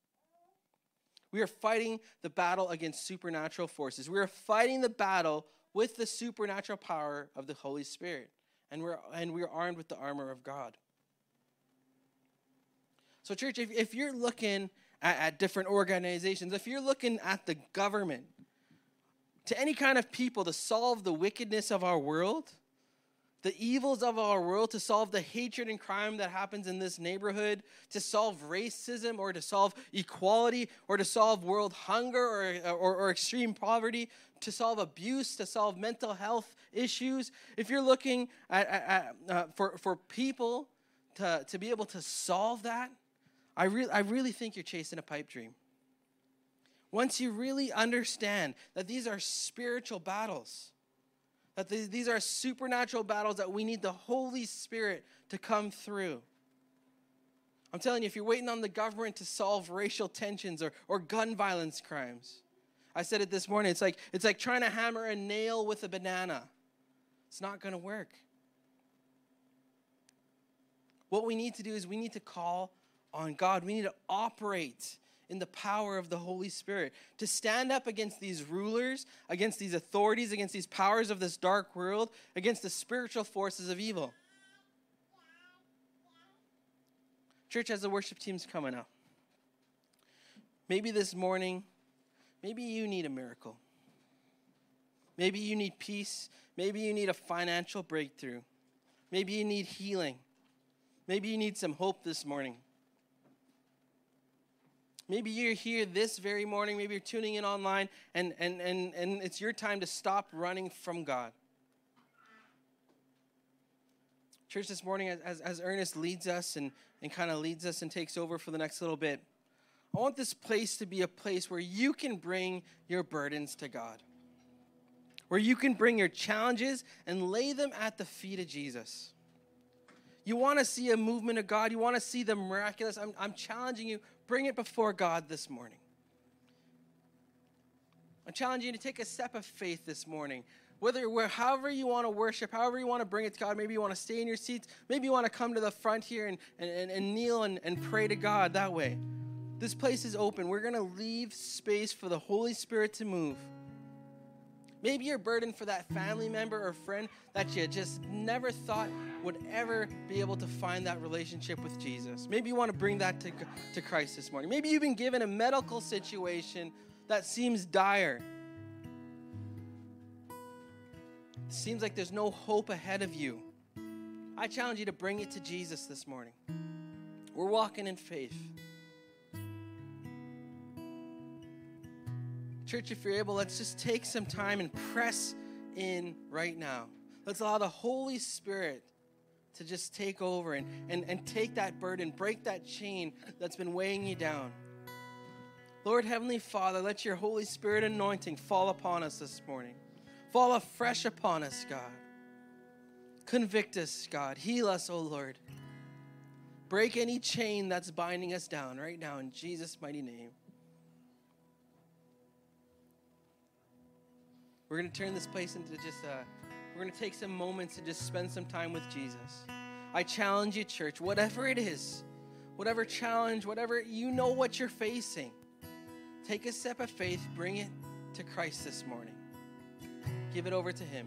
We 1.33 1.41
are 1.41 1.47
fighting 1.47 1.99
the 2.21 2.31
battle 2.31 2.69
against 2.69 3.07
supernatural 3.07 3.67
forces. 3.67 4.09
We 4.09 4.19
are 4.19 4.27
fighting 4.27 4.81
the 4.83 4.91
battle 4.91 5.47
with 5.75 5.97
the 5.97 6.07
supernatural 6.07 6.77
power 6.77 7.31
of 7.35 7.47
the 7.47 7.55
Holy 7.55 7.85
Spirit. 7.85 8.31
And 8.71 8.83
we're, 8.83 8.99
and 9.15 9.33
we're 9.33 9.49
armed 9.49 9.77
with 9.77 9.88
the 9.88 9.97
armor 9.97 10.31
of 10.31 10.43
God. 10.43 10.77
So, 13.23 13.35
church, 13.35 13.59
if, 13.59 13.71
if 13.71 13.95
you're 13.95 14.15
looking 14.15 14.71
at, 15.01 15.19
at 15.19 15.38
different 15.38 15.69
organizations, 15.69 16.53
if 16.53 16.67
you're 16.67 16.81
looking 16.81 17.19
at 17.21 17.47
the 17.47 17.57
government, 17.73 18.25
to 19.46 19.59
any 19.59 19.74
kind 19.74 19.98
of 19.98 20.11
people 20.12 20.44
to 20.44 20.52
solve 20.52 21.05
the 21.05 21.12
wickedness 21.12 21.70
of 21.70 21.83
our 21.83 21.98
world, 21.98 22.52
the 23.42 23.55
evils 23.59 24.02
of 24.02 24.18
our 24.18 24.40
world, 24.40 24.70
to 24.70 24.78
solve 24.78 25.11
the 25.11 25.20
hatred 25.20 25.68
and 25.68 25.81
crime 25.81 26.16
that 26.18 26.31
happens 26.31 26.68
in 26.68 26.78
this 26.78 26.98
neighborhood, 26.98 27.62
to 27.90 28.00
solve 28.00 28.40
racism 28.48 29.18
or 29.18 29.33
to 29.33 29.42
solve 29.42 29.74
equality 29.92 30.68
or 30.87 30.96
to 30.96 31.05
solve 31.05 31.42
world 31.42 31.72
hunger 31.72 32.18
or, 32.18 32.70
or, 32.70 32.96
or, 32.96 33.11
extreme 33.11 33.52
poverty, 33.52 34.09
to 34.40 34.52
solve 34.52 34.78
abuse, 34.78 35.35
to 35.37 35.44
solve 35.44 35.76
mental 35.76 36.14
health 36.14 36.55
issues. 36.72 37.33
If 37.57 37.68
you're 37.68 37.83
looking 37.83 38.28
at, 38.48 38.68
at, 38.68 39.16
uh, 39.28 39.44
for, 39.57 39.76
for 39.78 39.96
people 39.96 40.68
to, 41.16 41.44
to 41.48 41.59
be 41.59 41.70
able 41.70 41.87
to 41.87 42.00
solve 42.00 42.62
that, 42.62 42.90
I, 43.57 43.64
re- 43.64 43.90
I 43.92 44.00
really 44.00 44.33
think 44.33 44.55
you're 44.55 44.62
chasing 44.62 44.98
a 44.98 45.02
pipe 45.02 45.28
dream. 45.28 45.55
Once 46.92 47.20
you 47.20 47.33
really 47.33 47.72
understand 47.72 48.55
that 48.74 48.87
these 48.87 49.07
are 49.07 49.18
spiritual 49.18 49.98
battles, 49.98 50.70
that 51.57 51.68
these 51.68 52.07
are 52.07 52.20
supernatural 52.20 53.02
battles 53.02 53.37
that 53.37 53.50
we 53.50 53.64
need 53.64 53.83
the 53.83 53.92
Holy 53.92 54.44
Spirit 54.44 55.05
to 55.31 55.38
come 55.38 55.70
through. 55.70 56.20
I'm 57.72 57.81
telling 57.81 58.02
you, 58.02 58.07
if 58.07 58.14
you're 58.14 58.24
waiting 58.24 58.50
on 58.50 58.61
the 58.61 58.68
government 58.68 59.16
to 59.16 59.24
solve 59.24 59.70
racial 59.70 60.07
tensions 60.07 60.62
or, 60.62 60.72
or 60.87 60.98
gun 60.98 61.35
violence 61.35 61.81
crimes, 61.81 62.42
I 62.94 63.00
said 63.00 63.22
it 63.22 63.31
this 63.31 63.48
morning, 63.48 63.70
it's 63.70 63.81
like, 63.81 63.96
it's 64.12 64.24
like 64.24 64.38
trying 64.38 64.61
to 64.61 64.68
hammer 64.68 65.07
a 65.07 65.16
nail 65.16 65.64
with 65.64 65.83
a 65.85 65.88
banana. 65.88 66.44
It's 67.28 67.40
not 67.40 67.61
going 67.61 67.72
to 67.72 67.78
work. 67.78 68.11
What 71.09 71.24
we 71.24 71.35
need 71.35 71.55
to 71.55 71.62
do 71.62 71.74
is 71.74 71.87
we 71.87 71.96
need 71.96 72.12
to 72.12 72.20
call 72.20 72.70
on 73.14 73.35
God. 73.35 73.64
We 73.64 73.72
need 73.72 73.85
to 73.85 73.94
operate 74.11 74.98
in 75.33 75.38
the 75.38 75.47
power 75.47 75.97
of 75.97 76.11
the 76.11 76.18
Holy 76.18 76.51
Spirit, 76.51 76.92
to 77.16 77.27
stand 77.27 77.73
up 77.73 77.87
against 77.87 78.21
these 78.21 78.45
rulers, 78.45 79.07
against 79.31 79.59
these 79.59 79.73
authorities, 79.73 80.31
against 80.31 80.53
these 80.53 80.66
powers 80.66 81.11
of 81.11 81.18
this 81.18 81.38
dark 81.38 81.75
world, 81.75 82.11
against 82.37 82.62
the 82.62 82.71
spiritual 82.71 83.25
forces 83.25 83.71
of 83.71 83.81
evil. 83.81 84.12
Church, 87.49 87.71
as 87.71 87.81
the 87.81 87.90
worship 87.90 88.18
team's 88.18 88.47
coming 88.47 88.75
up, 88.75 88.88
maybe 90.68 90.90
this 90.90 91.14
morning, 91.14 91.64
maybe 92.42 92.62
you 92.62 92.87
need 92.87 93.07
a 93.07 93.11
miracle. 93.11 93.57
Maybe 95.16 95.38
you 95.38 95.57
need 95.57 95.79
peace. 95.79 96.29
Maybe 96.57 96.81
you 96.81 96.92
need 96.92 97.09
a 97.09 97.14
financial 97.14 97.83
breakthrough. 97.83 98.42
Maybe 99.11 99.33
you 99.33 99.45
need 99.45 99.66
healing. 99.66 100.16
Maybe 101.09 101.29
you 101.29 101.38
need 101.38 101.57
some 101.57 101.73
hope 101.73 102.05
this 102.05 102.25
morning. 102.25 102.57
Maybe 105.12 105.31
you're 105.31 105.53
here 105.53 105.85
this 105.85 106.16
very 106.18 106.46
morning, 106.46 106.79
maybe 106.79 106.94
you're 106.94 107.01
tuning 107.03 107.35
in 107.35 107.44
online, 107.44 107.90
and, 108.14 108.33
and, 108.38 108.62
and, 108.62 108.94
and 108.94 109.22
it's 109.22 109.42
your 109.42 109.53
time 109.53 109.79
to 109.81 109.87
stop 109.87 110.27
running 110.33 110.70
from 110.70 111.05
God. 111.05 111.33
Church, 114.48 114.68
this 114.68 114.83
morning, 114.83 115.09
as, 115.09 115.42
as 115.42 115.61
Ernest 115.62 115.98
leads 115.98 116.27
us 116.27 116.57
and, 116.57 116.72
and 117.03 117.12
kind 117.12 117.31
of 117.31 117.40
leads 117.40 117.66
us 117.66 117.83
and 117.83 117.90
takes 117.90 118.16
over 118.16 118.38
for 118.38 118.53
the 118.53 118.57
next 118.57 118.81
little 118.81 118.96
bit, 118.96 119.20
I 119.94 120.01
want 120.01 120.16
this 120.16 120.33
place 120.33 120.79
to 120.79 120.87
be 120.87 121.03
a 121.03 121.09
place 121.09 121.51
where 121.51 121.61
you 121.61 121.92
can 121.92 122.16
bring 122.16 122.62
your 122.88 123.03
burdens 123.03 123.55
to 123.57 123.68
God, 123.68 124.03
where 125.29 125.38
you 125.38 125.57
can 125.57 125.75
bring 125.75 125.98
your 125.98 126.09
challenges 126.09 126.85
and 127.07 127.31
lay 127.31 127.53
them 127.53 127.72
at 127.79 127.98
the 127.98 128.07
feet 128.07 128.40
of 128.40 128.46
Jesus. 128.46 129.12
You 130.24 130.37
want 130.37 130.58
to 130.58 130.64
see 130.64 130.90
a 130.90 130.96
movement 130.96 131.38
of 131.38 131.46
God, 131.46 131.72
you 131.72 131.78
want 131.78 131.96
to 131.96 132.00
see 132.00 132.22
the 132.22 132.37
miraculous. 132.37 132.96
I'm, 132.96 133.12
I'm 133.18 133.32
challenging 133.32 133.88
you 133.88 134.00
bring 134.26 134.46
it 134.46 134.56
before 134.56 134.92
God 134.92 135.28
this 135.28 135.50
morning. 135.50 135.78
I'm 138.26 138.32
challenging 138.32 138.68
you 138.68 138.72
to 138.72 138.78
take 138.78 139.00
a 139.00 139.04
step 139.04 139.35
of 139.35 139.44
faith 139.44 139.85
this 139.85 140.06
morning. 140.06 140.44
Whether, 140.78 141.08
where, 141.08 141.28
however 141.28 141.70
you 141.70 141.87
want 141.87 142.06
to 142.06 142.11
worship, 142.11 142.50
however 142.50 142.78
you 142.78 142.87
want 142.87 143.00
to 143.00 143.06
bring 143.06 143.24
it 143.24 143.35
to 143.35 143.40
God, 143.40 143.56
maybe 143.56 143.72
you 143.72 143.80
want 143.80 143.94
to 143.94 144.00
stay 144.00 144.20
in 144.20 144.26
your 144.26 144.37
seats, 144.37 144.68
maybe 144.88 145.06
you 145.06 145.12
want 145.12 145.26
to 145.26 145.30
come 145.30 145.54
to 145.54 145.61
the 145.61 145.70
front 145.70 146.04
here 146.04 146.26
and, 146.26 146.38
and, 146.58 146.90
and 146.90 147.14
kneel 147.14 147.44
and, 147.44 147.61
and 147.62 147.80
pray 147.82 148.08
to 148.08 148.16
God 148.16 148.52
that 148.54 148.72
way. 148.72 148.98
This 149.58 149.74
place 149.74 150.04
is 150.04 150.16
open. 150.16 150.48
We're 150.48 150.61
going 150.61 150.74
to 150.74 150.82
leave 150.82 151.32
space 151.32 151.92
for 151.92 152.08
the 152.08 152.18
Holy 152.18 152.52
Spirit 152.52 152.94
to 152.94 153.04
move. 153.04 153.37
Maybe 154.83 155.05
you're 155.05 155.18
burdened 155.18 155.57
for 155.57 155.64
that 155.66 155.88
family 155.90 156.29
member 156.29 156.66
or 156.66 156.73
friend 156.73 157.09
that 157.35 157.55
you 157.55 157.66
just 157.68 158.03
never 158.11 158.51
thought 158.51 158.88
would 159.23 159.38
ever 159.53 159.88
be 160.09 160.21
able 160.21 160.37
to 160.37 160.47
find 160.47 160.87
that 160.87 161.01
relationship 161.01 161.62
with 161.62 161.79
Jesus. 161.79 162.27
Maybe 162.29 162.49
you 162.49 162.57
want 162.57 162.73
to 162.73 162.77
bring 162.77 162.99
that 162.99 163.21
to, 163.21 163.33
to 163.75 163.81
Christ 163.81 164.16
this 164.16 164.33
morning. 164.33 164.51
Maybe 164.51 164.68
you've 164.68 164.83
been 164.83 164.97
given 164.97 165.23
a 165.23 165.27
medical 165.27 165.81
situation 165.81 166.73
that 167.07 167.25
seems 167.25 167.64
dire. 167.64 168.21
It 171.49 171.53
seems 171.53 171.81
like 171.81 171.95
there's 171.95 172.12
no 172.12 172.31
hope 172.31 172.68
ahead 172.68 173.03
of 173.03 173.14
you. 173.14 173.40
I 174.37 174.49
challenge 174.49 174.81
you 174.81 174.87
to 174.87 174.92
bring 174.92 175.21
it 175.21 175.31
to 175.33 175.40
Jesus 175.40 175.87
this 175.87 176.09
morning. 176.09 176.33
We're 177.35 177.47
walking 177.47 177.87
in 177.87 177.97
faith. 177.97 178.35
Church, 182.72 182.90
if 182.90 183.04
you're 183.04 183.12
able, 183.12 183.35
let's 183.35 183.58
just 183.58 183.78
take 183.78 184.02
some 184.02 184.24
time 184.24 184.58
and 184.58 184.72
press 184.94 185.35
in 185.76 186.16
right 186.30 186.56
now. 186.56 186.87
Let's 187.26 187.40
allow 187.40 187.58
the 187.58 187.68
Holy 187.68 188.18
Spirit 188.18 188.82
to 189.58 189.64
just 189.64 189.94
take 189.94 190.22
over 190.22 190.54
and, 190.54 190.66
and, 190.88 191.04
and 191.06 191.26
take 191.26 191.56
that 191.56 191.78
burden, 191.78 192.12
break 192.12 192.44
that 192.44 192.64
chain 192.64 193.12
that's 193.38 193.56
been 193.56 193.74
weighing 193.74 194.06
you 194.06 194.14
down. 194.14 194.52
Lord 195.85 196.06
Heavenly 196.06 196.38
Father, 196.38 196.80
let 196.80 197.04
your 197.04 197.14
Holy 197.14 197.44
Spirit 197.44 197.85
anointing 197.85 198.37
fall 198.37 198.70
upon 198.70 199.02
us 199.02 199.18
this 199.18 199.42
morning. 199.46 199.74
Fall 200.32 200.54
afresh 200.54 201.04
upon 201.04 201.42
us, 201.42 201.66
God. 201.68 201.92
Convict 203.26 203.76
us, 203.76 204.08
God. 204.11 204.38
Heal 204.38 204.66
us, 204.66 204.88
O 204.88 204.94
oh 204.94 205.00
Lord. 205.00 205.37
Break 206.70 206.96
any 206.96 207.18
chain 207.18 207.68
that's 207.68 207.90
binding 207.90 208.32
us 208.32 208.48
down 208.48 208.78
right 208.78 208.98
now 208.98 209.18
in 209.18 209.30
Jesus' 209.30 209.76
mighty 209.78 210.00
name. 210.00 210.30
We're 214.72 214.78
going 214.78 214.90
to 214.90 214.98
turn 214.98 215.12
this 215.12 215.26
place 215.26 215.54
into 215.54 215.72
just, 215.85 216.02
a, 216.04 216.24
we're 216.74 216.80
going 216.80 216.90
to 216.90 216.98
take 216.98 217.12
some 217.12 217.30
moments 217.30 217.76
to 217.76 217.82
just 217.82 218.06
spend 218.06 218.30
some 218.30 218.46
time 218.46 218.72
with 218.72 218.82
Jesus. 218.88 219.44
I 219.92 220.02
challenge 220.02 220.56
you, 220.56 220.64
church, 220.64 220.98
whatever 220.98 221.46
it 221.46 221.58
is, 221.58 222.04
whatever 222.56 222.87
challenge, 222.87 223.44
whatever 223.44 223.82
you 223.82 224.11
know 224.11 224.28
what 224.28 224.58
you're 224.58 224.70
facing, 224.70 225.30
take 226.26 226.46
a 226.46 226.52
step 226.52 226.80
of 226.80 226.88
faith, 226.88 227.20
bring 227.37 227.58
it 227.58 227.68
to 228.14 228.22
Christ 228.22 228.64
this 228.64 228.87
morning. 228.87 229.12
Give 230.32 230.46
it 230.46 230.54
over 230.54 230.72
to 230.72 230.85
Him. 230.85 231.06